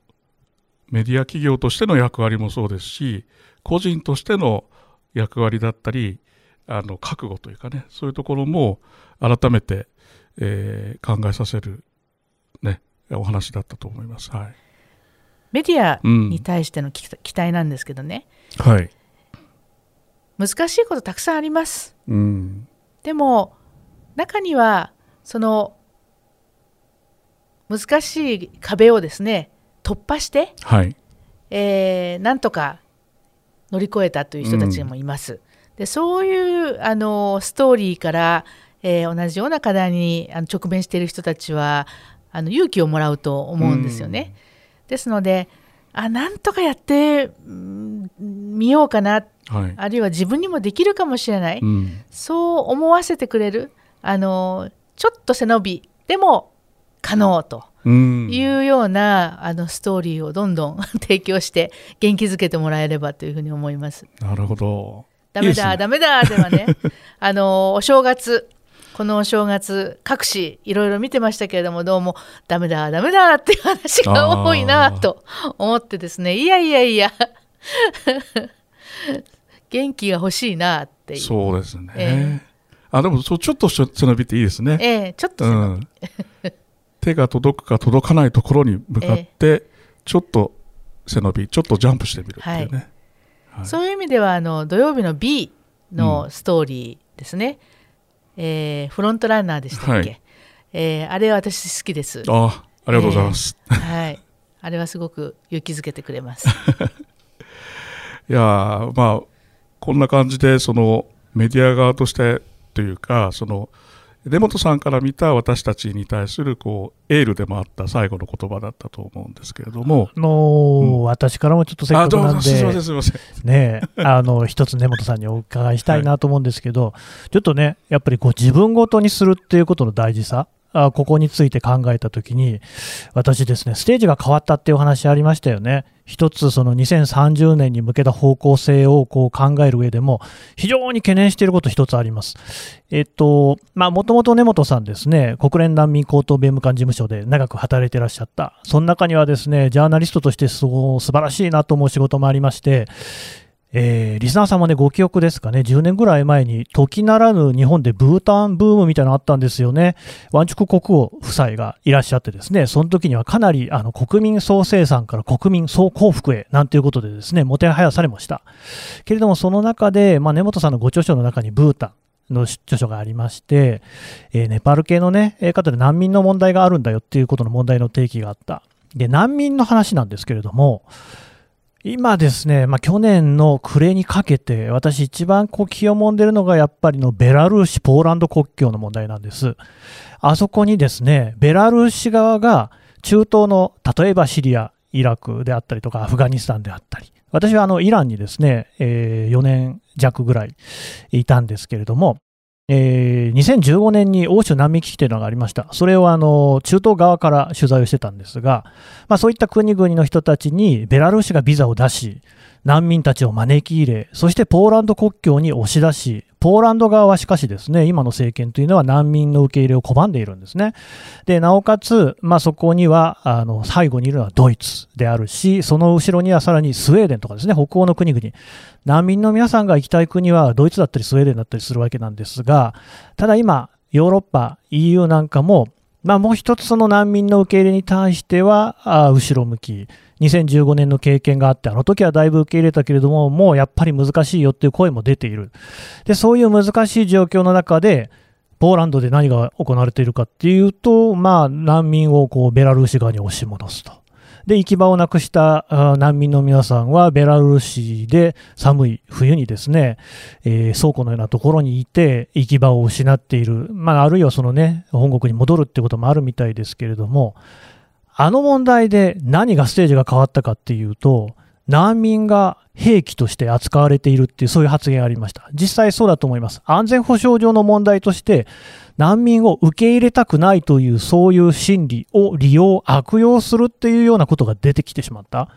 [0.89, 3.25] メディア企業としての役割もそうですし、
[3.63, 4.65] 個人としての
[5.13, 6.19] 役割だったり、
[6.67, 8.79] あの覚悟というかね、そういうところも
[9.19, 9.88] 改めて、
[10.39, 11.83] えー、考えさせる、
[12.61, 12.81] ね、
[13.11, 14.31] お話だったと思います。
[14.31, 14.55] はい、
[15.51, 18.27] メディアに対しての期待なんですけどね、
[18.57, 18.89] はい、
[20.38, 21.95] 難しいことたくさんあります。
[22.07, 22.67] うん、
[23.03, 23.55] でも
[24.15, 24.91] 中には
[25.23, 25.75] その
[27.69, 29.49] 難しい壁をですね
[29.83, 30.95] 突破して、はい
[31.49, 32.79] えー、なんとか
[33.71, 35.33] 乗り越えたという人たちもいます。
[35.33, 35.39] うん、
[35.77, 38.45] でそういうあのストーリーから、
[38.83, 41.88] えー、同じような課題にあの直面している人たちは
[42.31, 44.33] あの勇気をもらうと思うんですよね。
[44.83, 45.49] うん、ですので
[45.97, 53.71] あなんとかやってみようかな、はい、あるいは自分にもできるかもしれない、うん、そう思わせてくれる。
[54.01, 56.51] あのちょっと背伸びでも
[57.01, 64.05] 可能というような、うん、あのストーリーをどんどん 提供して元気づけてもらえればというふうに思います。
[64.19, 65.05] なるほど。
[65.31, 66.67] ダメだ、ね、ダメだではね。
[67.19, 68.49] あのお正月
[68.95, 72.15] このお正月各紙いろいろ見てましたけれどもどうも
[72.47, 75.21] ダメだダメだっていう話が多いなと
[75.57, 77.11] 思ってですねいやいやいや
[79.69, 81.19] 元気が欲しいなっていう。
[81.19, 84.77] そうですね、えー、あでもそうちょっと背伸びっていいですね。
[84.79, 85.87] ええー、ちょっとうん、
[87.01, 89.63] 手が届くか届かないところに向かって、
[90.05, 90.53] ちょっと
[91.05, 92.87] 背伸びちょっとジャンプしてみるっていうね、
[93.49, 93.57] はい。
[93.57, 95.51] はい、そういう意味ではあの土曜日の B
[95.91, 97.74] のストーリーですね、うん
[98.38, 100.21] えー、フロントランナーでしたっけ、はい、
[100.73, 102.23] えー、あれは私好きです。
[102.27, 103.57] あありがとうございます。
[103.71, 104.19] えー、はい。
[104.61, 106.47] あれはすごく勇気づけてくれます。
[108.27, 109.21] いやまあ
[109.79, 111.05] こんな感じでその
[111.36, 112.41] メディア側として
[112.73, 113.69] というかその
[114.26, 122.41] 根本さんから見た私たちに対するこうエールでもあった最後の言葉だったと思うんですけれども、の、うん、私からもちょっとせっかくなんで。
[123.43, 126.93] ね、あの一つ根本さんにお伺いしたいなと思うんですけど、は
[127.28, 130.47] い、ちょっとね、やっぱりこう自分ごとにするっていうことの大事さ、
[130.93, 132.59] ここについて考えたときに、
[133.13, 135.86] 私ですね、ステージが変わったっていうお話ありましたよね。
[136.05, 140.21] 一つ、その2030年に向けた方向性をこう考える上でも、
[140.55, 142.36] 非常に懸念していること一つあります。
[142.91, 148.59] えっと、まあ、もともと根本さんですね、国連難民高等弁務官事務所で長く働いていらっしゃった。
[148.63, 152.86] その中にはですね、ジャーナリストとしてすご素晴らしいなと思う仕事もありまして、
[153.78, 159.97] えー、リスナーさんもね、ご記憶ですかね、10年ぐらい前に、時ならぬ日本でブータンブームみたいなのあったんですよね。
[160.32, 168.43] ワンチュク国王夫妻がいらっしゃってですね、その時にはかなりあの国民総生産から国民総幸福へなんていうことでですね、もてはやされました。
[169.03, 171.91] けれども、その中で、まあ、根本さんのご著書の中にブータン、
[172.34, 173.82] の著書がありまして、
[174.32, 178.63] えー、ネパール系のね、方で難民の問題があるんだよっていうことの問題の提起があった。
[178.95, 180.84] で、難民の話なんですけれども、
[181.88, 189.55] 今ですね、まあ、去年の暮れにかけて、私一番こう気をもんでるのがやっぱりのベラルーシ、ポーランド国境の問題なんです。
[190.19, 192.71] あそこにですね、ベラルーシ側が
[193.03, 200.55] 中東の、例えばシリア、イラクであったりとか、アフガニスタンであったり、私はあのイランにですね、えー、4年弱ぐらい
[201.11, 202.17] いたんですけれども、
[202.68, 205.68] えー、2015年に欧州難民危機というのがありました。
[205.72, 208.66] それをあの中東側から取材をしてたんですが、
[209.07, 212.22] まあ、そういった国々の人たちにベラルーシがビザを出し、
[212.63, 220.73] 難民たちを招き入れ、そしてポーランド国境に押し出し、ポーランド側はしかしですね、今の政権というのは難民の受け入れを拒んでいるんですね。
[221.25, 228.33] で、なおかつ、まあ、そこには、あの、最後にいるのはドイツであるし、その後ろにはさらにスウェーデンとかですね、北欧の国々。
[228.86, 232.73] 難民の皆さんが行きたい国はドイツだったりスウェーデンだったりするわけなんですが、
[233.15, 235.67] ただ今、ヨーロッパ、EU なんかも、
[236.06, 239.88] まあ、もう一つその難民の受け入れに対しては、あ後ろ向き。
[240.22, 245.51] 2015年の経験があって、あの時はだいぶ受け入れたけれども、もうやっぱり難しいよっていう声も出ている。
[246.06, 248.12] で、そういう難しい状況の中で、
[248.60, 253.91] ポーランドで何が行われているかっていうと、まあ、難民をこうベラルーシ側に押し戻すと。
[254.47, 255.65] で、行き場をなくした
[255.97, 259.97] 難民の皆さんは、ベラルーシで寒い冬にですね、
[260.43, 263.67] えー、倉庫のようなところにいて、行き場を失っている。
[263.71, 267.35] まあ、あるいはそのね、本国に戻るってこともあるみたいですけれども、
[268.17, 271.35] あの問題で何がステージが変わったかっていうと、
[271.67, 275.49] 難民が兵器として扱われているっていうそういう発言がありました。
[275.53, 276.61] 実際そうだと思います。
[276.65, 278.47] 安全保障上の問題として、
[278.97, 285.49] 難民を受け入れたくないというそういう心理を利用、悪用するっていうようなことが出てきてしまった。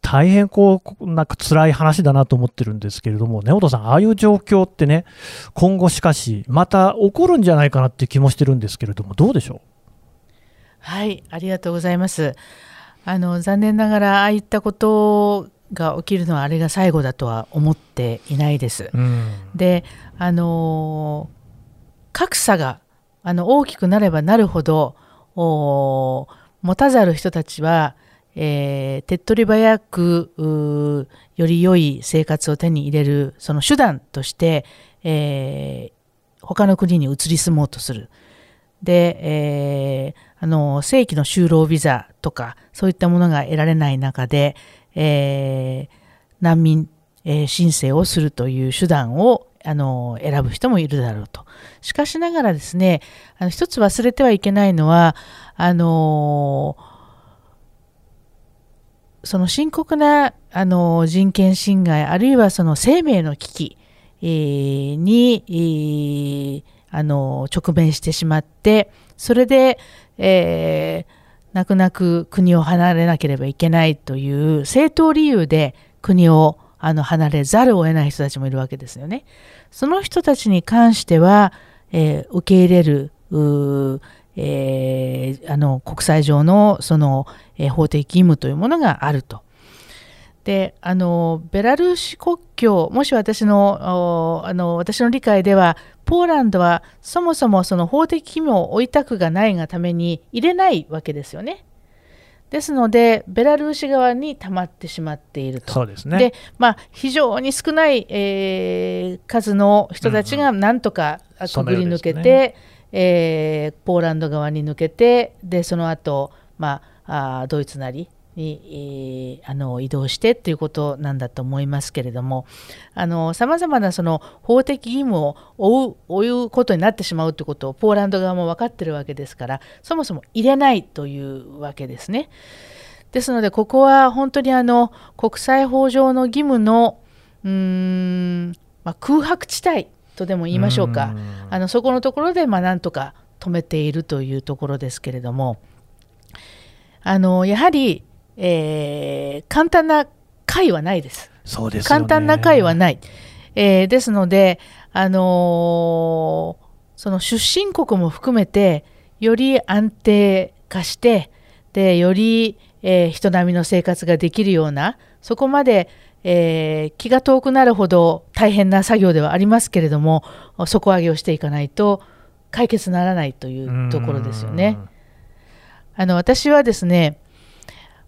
[0.00, 5.06] 大変こう、なんか辛い話だなと思ってるんですけれども、根本さん、ああいう状況ってね、
[5.54, 9.60] 今後しかし、また起こるんじゃないかなって気もしてるんですけれども、どうでしょう？
[10.80, 12.34] はい、ありがとうございます。
[13.06, 18.90] あの残念ながらああいったことが起きるのはあれが最後だとは思っていないです。
[18.92, 19.84] うん、で、
[20.18, 21.30] あの
[22.14, 22.80] 格差が
[23.24, 24.96] あの大きくなればなるほど
[25.34, 26.26] 持
[26.76, 27.96] たざる人たちは、
[28.36, 30.32] えー、手っ取り早く
[31.36, 34.64] より良い生活を手に入れるその手段として、
[35.02, 38.08] えー、他の国に移り住もうとする。
[38.82, 44.54] で、えー、あの正規の就労ビザとかそういったものが得られない中で、
[44.94, 45.96] えー、
[46.40, 46.88] 難民、
[47.24, 51.44] えー、申請をするという手段をあの選ぶ人もいるだろうと。
[51.80, 53.00] しかしながらですね、
[53.38, 55.16] あの一つ忘れてはいけないのは、
[55.56, 56.76] あの
[59.24, 63.78] その深刻なあの人権侵害あるいはその生命の危機、
[64.22, 69.78] えー、に、えー、あの直面してしまってそれで、
[70.18, 71.12] えー、
[71.54, 79.24] 泣く泣く国を離れなければいけないという正当理由で国をあの離れざるを得ない人たちもいるわけですよね。
[79.70, 81.52] その人たちに関しては、
[81.92, 83.10] えー、受け入れる
[84.36, 87.26] えー、あの国際上のその、
[87.56, 89.42] えー、法的義務というものがあると。
[90.44, 101.64] であのベラルーシ国境もし私のあの私の理解ではポーランドはそもそもその法的義務を負いたくがないがために入れないわけですよね。
[102.54, 105.72] ですので、ベラルーシ側に溜まってしまっていると。
[105.72, 106.18] そうですね。
[106.18, 111.18] で、まあ、非常に少ない、えー、数の人たちがなんとか
[111.52, 112.54] くぐり抜けて、うんうんね、
[112.92, 122.46] えー、ポーランド側に抜けて、で、その後、まあ、あドイツなり、に、えー、あの移動してっていうことなんだと思いますけれども
[123.34, 132.28] さまざまなその法的義務を負う負うことになってしまうということをポーランド側も分かってるわけですからそもそも入れないというわけですね。
[133.12, 136.98] ですのでここは本当にあの国際法上の義務の
[137.44, 138.48] うーん、
[138.82, 141.14] まあ、空白地帯とでも言いましょうか
[141.48, 145.58] あのそこのところでまあなんとか止めているというところですけれども
[147.02, 148.02] あのやはり
[148.36, 150.06] えー、簡単な
[150.46, 151.30] 会はないです。
[151.44, 152.98] そうです、ね、簡単な会はない。
[153.54, 154.58] えー、ですので、
[154.92, 156.64] あのー、
[156.96, 158.84] その出身国も含めて、
[159.20, 161.30] より安定化して、
[161.72, 165.88] でより、えー、人並みの生活ができるような、そこまで、
[166.22, 170.24] えー、気が遠くなるほど大変な作業ではありますけれども、
[170.66, 172.00] 底上げをしていかないと
[172.50, 174.78] 解決ならないというところですよね。
[175.96, 177.18] あの私はですね、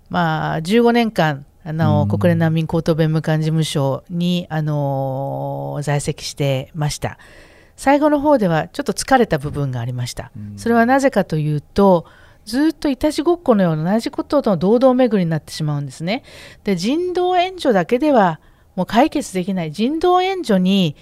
[0.09, 7.19] まあ、15年間あの、国連難民高等弁務官事務所に、あの在籍してました。
[7.77, 10.31] 最後の方ではちょっと疲れた部分がありました。
[10.57, 12.07] それはなぜかというと、
[12.45, 16.23] ずっといたちごっこのような同じことの堂々巡りになってしまうんですね。
[16.63, 18.41] で、人道援助だけでは
[18.77, 19.73] もう解決できない。
[19.73, 20.95] 人道援助に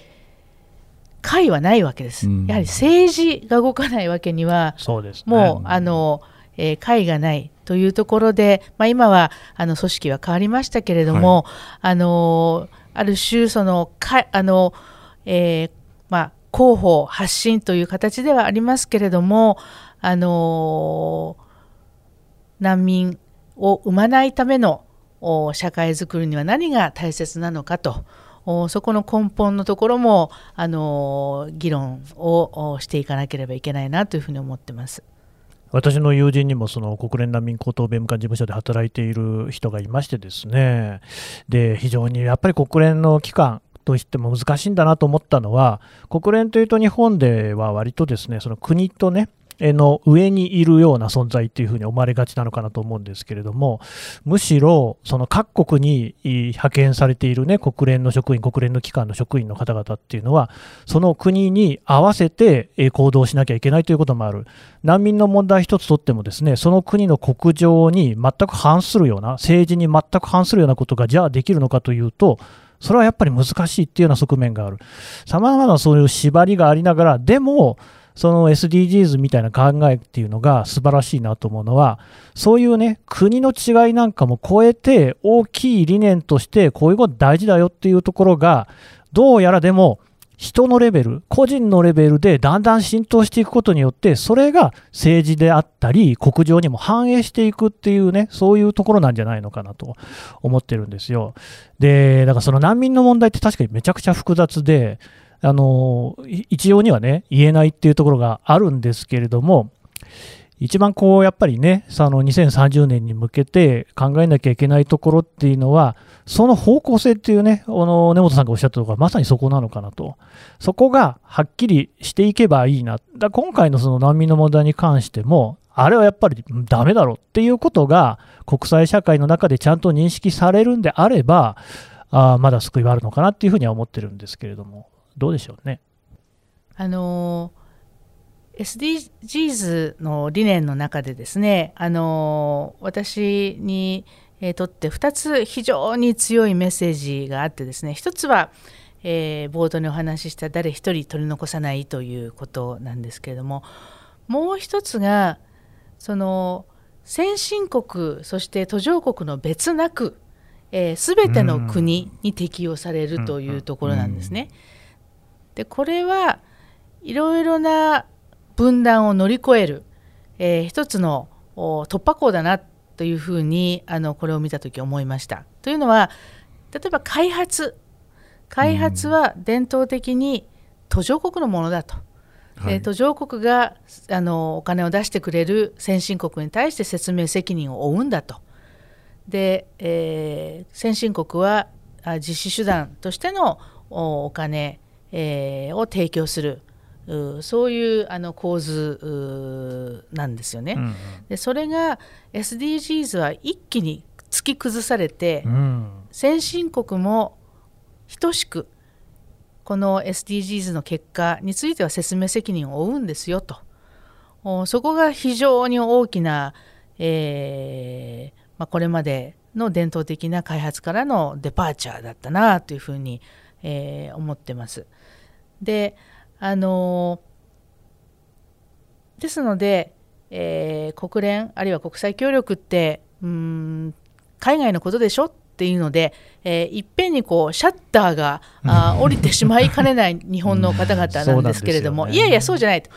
[1.21, 2.27] 解はないわけです。
[2.47, 6.21] やはり政治が動かないわけには、そうです、ね、もう、あの、
[6.57, 7.51] えー、解がない。
[7.65, 11.43] というところで、まあ、今はあの組織は変わりましたけれども、
[11.81, 14.73] はい、あのある種そのかあの、
[15.25, 15.71] えー、
[16.09, 19.57] まあ、広報発信という形ではありますけれども
[19.99, 21.35] あの
[22.61, 23.19] 難民
[23.57, 24.85] を生まないための
[25.53, 28.05] 社会づくりには何が大切なのかと
[28.69, 35.03] そこの根本のところもあの議論をしていかなければいけないなというふうに思ってます。
[35.71, 41.01] 私の友人にもその国連難民高等弁務官事務所で働いている人がいましてですね。
[41.49, 53.79] で非常にやっぱり国連の機関としても難しいんだなと思ったのは国連というと日本では割とですねその国とねの上にいるような存在っていうふうに思われがちなのかなと思うんですけれども、
[54.23, 60.49] むしろその各国に派遣されている、ね、国連の職員、国連の機関の職員の方々っていうのは、
[60.85, 64.45] その国に合わせて行動しなきゃいけないということもある、
[64.83, 72.37] 難民の問題一つとっても、ですねその国の国情に全く反するような、政治に全く反するようなことがじゃあできるのかというと、
[72.79, 74.77] それはやっぱり難しいっていうような側面がある。
[75.25, 77.77] さまざまなそういう縛りがありながら、でも、
[78.15, 81.99] その SDGs みたいな考えっていうのが素晴らしいなと思うのは、
[82.33, 88.67] そういうね、国の違いなんかも超えて、大きい理念としてこういうこと大事だよっていうところが、
[89.11, 89.99] どうやらでも、
[90.37, 99.95] 人のレベル、個人のレベルでだんだん浸透していくことによって、それが政治であったり、国情にも反映していくっていうね、そういうところなんじゃないのかなと
[100.41, 101.33] 思ってるんですよ。
[101.79, 104.99] で、だからその難民の問題って確かにめちゃくちゃ複雑で、
[105.41, 106.15] あの
[106.49, 109.71] 一様にはね言えないっていうところがあるんですけれども
[110.59, 120.17] 一番こうやっぱりねその2030年に向けて考えなきゃいけないところっていうのはその方向性っていうねあの根本さんがおっしゃったところがまさにそこなのかなと。
[120.59, 122.99] そこがはっきりしていけばいいな。
[123.17, 131.57] だ今回のその難民の問題に関してもあれはやっぱりダメだろうっていうことが国際社会の中でちゃんと認識されるんであれば
[132.11, 134.87] あまだ救いはあるのかなっていうふうには思ってるんですけれども。
[135.17, 135.81] どうでしょうね。
[136.75, 137.53] あの
[138.57, 144.05] SDGs の理念の中でですね、あの私に
[144.55, 148.51] とって2つ非常に強いメッセージがあってですね1つは、
[149.03, 153.63] えー、冒頭にお話しした誰一人取り残さないということなんですけれども
[154.27, 155.39] もう一つが
[155.99, 156.65] その
[157.03, 160.17] 先進国そして途上国の別なく、
[160.71, 164.49] えー、全ての国に適用されるというところなんですね。
[164.69, 164.74] うん
[165.55, 166.39] でこれは
[167.01, 168.05] いろいろな
[168.55, 169.83] 分断を乗り越える、
[170.37, 175.45] えー、一つの突破口だなというふうにあのこれを見た時思いました。
[175.61, 176.09] というのは
[176.71, 177.75] 例えば開発
[178.49, 180.47] 開発は伝統的に
[180.89, 181.95] 途上国のものだと。
[182.57, 183.75] はい、途上国が
[184.09, 188.37] あのお金を出してくれる先進国に対して説明責任を負うんだと。
[189.27, 191.67] で、えー、先進国は
[192.19, 194.79] 実施手段としてのお金
[195.17, 196.61] えー、を提供する
[197.41, 200.73] そういうあの構図なんですよね。
[200.73, 200.95] うん、
[201.29, 201.99] でそれが
[202.33, 207.37] SDGs は一気に突き崩されて、うん、先進国も
[208.19, 208.67] 等しく
[209.63, 213.57] この SDGs の結果については説明責任を負うんですよと
[214.65, 216.53] そこが非常に大きな、
[216.99, 223.21] えーまあ、これまでの伝統的な開発からのデパーチャーだったなというふうに、
[223.63, 224.85] えー、思ってます。
[225.61, 225.95] で
[226.39, 227.21] あの
[229.19, 229.93] ですので、
[230.29, 233.93] えー、国連あるいは国際協力ってうん
[234.39, 242.89] 海外のことでしょっていうので、えー、いっぺんにこうシャッターがあ降りてしまいかねない 日本の方々なんですけれども、ね、いやいやそうじゃないと、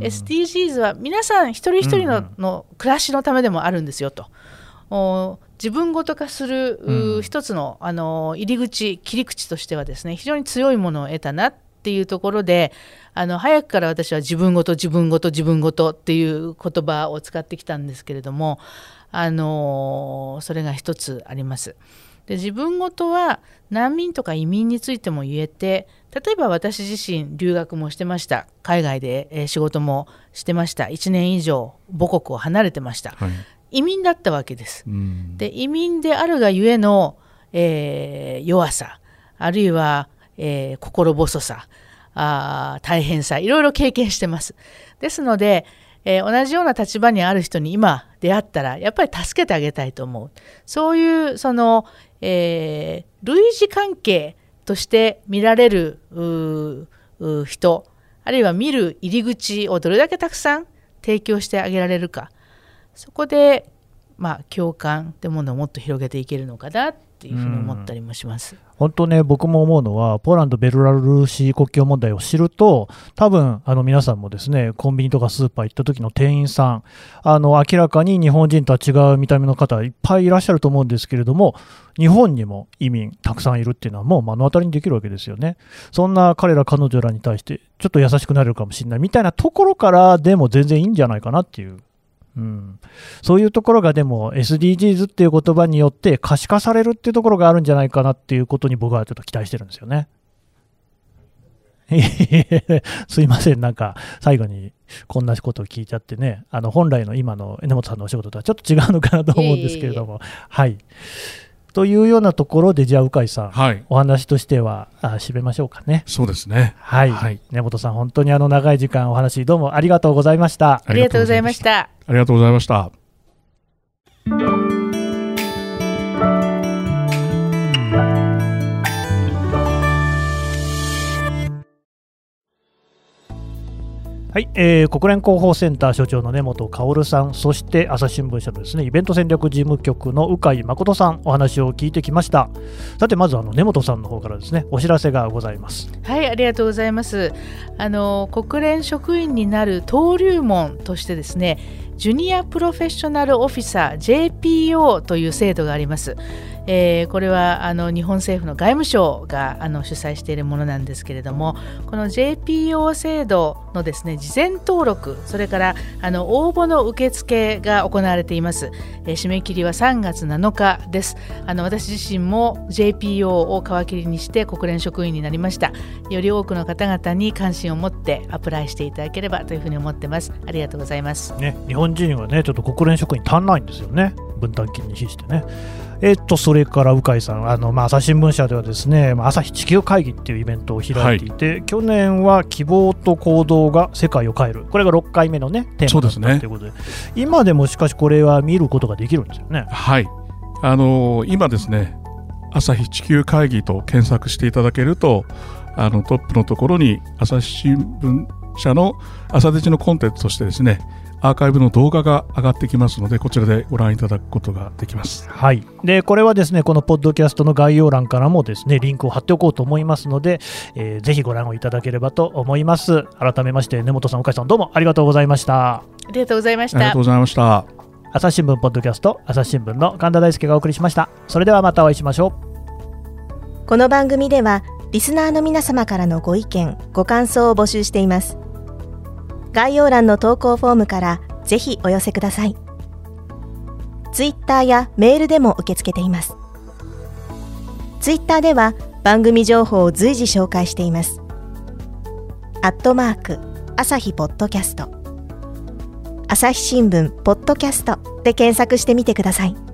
[0.00, 4.26] SDGs は皆さん一人一人の,、の暮らしのためでもあるんですよと。
[5.54, 12.72] 自分ごと化する、うん、一つのあの入り口切り口としてはですね非常に強いものを得たなっていうところで
[13.14, 18.58] あの早くから私は自分ごと自分ごと自分ごとっていう言葉を使ってきたんですけれども
[19.10, 21.76] あのそれが一つあります。
[22.26, 28.46] で自分ごとは難民とか移民についても言えて例えば私自身留学もしてました。
[28.62, 30.84] 海外で、え仕事もしてました。
[30.84, 34.84] 1年以上母国を離れてました、はい、移民だったわけです。
[35.36, 37.18] で移民であるがゆえの、
[37.52, 39.00] えー、弱さ
[39.38, 41.66] あるいはえー、心細さ
[42.14, 44.54] あ大変さいろいろ経験してます。
[45.00, 45.64] ですので、
[46.04, 50.30] えー、同じような立場にある人に今出会ったらやっぱり助けてあげたいと思う
[50.66, 51.86] そういうその、
[52.20, 56.00] えー、類似関係として見られる
[57.46, 57.86] 人
[58.24, 60.66] あるいは見る入り口をどれだけたくさん
[61.02, 62.30] 提供してあげられるか
[62.94, 63.72] そこで
[64.22, 68.56] まあ、共感ってものをもっと広げていけるのかなっていうふうに思ったりもします。
[68.76, 76.82] 本当ね、僕も思うのは、ポーランド・ベルラルーシ国境問題を知ると、多分あの皆さんもですね、コンビニとかスーパー行った時の店員さん、
[77.22, 81.54] あの明らかに日本人とは違う見た目の方、いっぱいいらっしゃると思うんですけれども、
[81.96, 85.56] 日本にも移民たくさんいるっていうのは、もう目の当たりにできるわけですよね。
[85.92, 91.78] そんな彼ら、彼女らに対して、ちょっと優しくなれるかもしれないみたいなところからでも全然いいんじゃないかなっていう
[92.36, 92.78] うん、
[93.20, 100.08] そういうところがでも SDGs っていう言葉によって可視化されるっていうところがあるんじゃないかなっていうことに僕はちょっと期待してるんですよね。
[103.08, 104.72] すいません、なんか最後に
[105.06, 110.78] こんなことを聞いちゃってね、あの本来の今の榎本さんのお仕事とはちょっと違うのかなと思うんですけれども、はい。
[111.72, 116.04] というようなところで、じゃあ、鵜飼さん、はい、お話としてはあ締めましょうかね。
[116.06, 116.74] そうですね。
[116.78, 117.10] はい。
[117.10, 120.82] はい、根本さん、本当にあの長い時間お話、どうもありがとうございました。
[120.84, 121.91] ありがとうございました。
[122.06, 122.90] ありがとうございました。
[134.34, 142.48] はい、えー、国連広報センター所長の根本薫さん、そして朝日新聞社のですねイベント戦略事務局の鵜飼誠さん、お話を聞いてきました。
[142.98, 145.92] さて、まずあの根本さんの方からですねお知らせがございます。
[146.02, 147.34] はい、ありがとうございます。
[147.76, 151.58] あの国連職員になる登竜門としてですね、
[152.02, 156.16] ジュニアプロフェッショナルオフィサー JPO という制度があります。
[156.66, 161.56] えー、これはあの日本政府の外務省があの主催しているものなんですけれども
[161.86, 168.70] この JPO 制度のですね事前登録それからあの応募の受付が行われています、
[169.04, 171.16] えー、締め切りは3月7日です。
[171.46, 175.72] あの私自身も JPO を皮切りにして国連職員になりました。
[176.10, 180.32] より多くの方々に関心を持ってアプライしていただければというふうに思ってます。
[180.46, 181.34] ありがとうございます。
[181.36, 184.14] ね日本人はねちょっと国連職員足んないんですよね。
[184.40, 185.44] 分担金に比してね。
[186.02, 196.84] えっと、それから鵜飼さん、あのまあ、朝日新聞社ではですね、まあ、朝日地球会議っていうイベントを開いていて、はい、去年は希望と行動が世界を変える、これが6回目の、ね、テーマだったということで、でね、
[197.14, 199.66] 今でもしかしこれは見ることができるんですよね。
[199.70, 200.08] はい。
[200.62, 201.96] あのー、今ですね、
[202.52, 205.24] 朝日地球会議と検索していただけると、
[205.76, 208.26] あのトップのところに朝日新聞
[208.58, 208.94] 社の
[209.30, 210.80] 朝デジのコンテンツとしてですね、
[211.22, 215.30] アーカイブの動画が上がってきますので、こちらでご覧いただくことができます。
[215.30, 215.64] はい。
[215.84, 220.40] で、これはですね、このポッドキャストの概要欄からもですね、リンクを貼っておこうと思いますので、
[220.74, 223.04] えー、ぜひご覧をいただければと思います。
[223.20, 225.74] 改めまして、根本さん、岡井さん、どうもありがとうございました。
[225.74, 226.78] ありがとうございました。
[226.78, 227.64] ありがとうございました。
[228.12, 231.08] 朝日新聞ポッドキャスト、朝日新聞の神田大輔がお送りしました。
[231.28, 232.32] それではまたお会いしましょ
[233.62, 233.66] う。
[233.66, 238.36] この番組では、リスナーの皆様からのご意見、ご感想を募集しています。
[239.52, 242.56] 概要欄の投稿フォームからぜひお寄せください。
[244.12, 246.36] ツイッターやメールでも受け付けています。
[248.00, 251.20] ツイッターでは番組情報を随時紹介しています。
[252.62, 253.38] アットマーク
[253.76, 254.88] 朝日ポッドキャスト
[256.28, 259.71] 朝日新聞ポッドキャストで検索してみてください。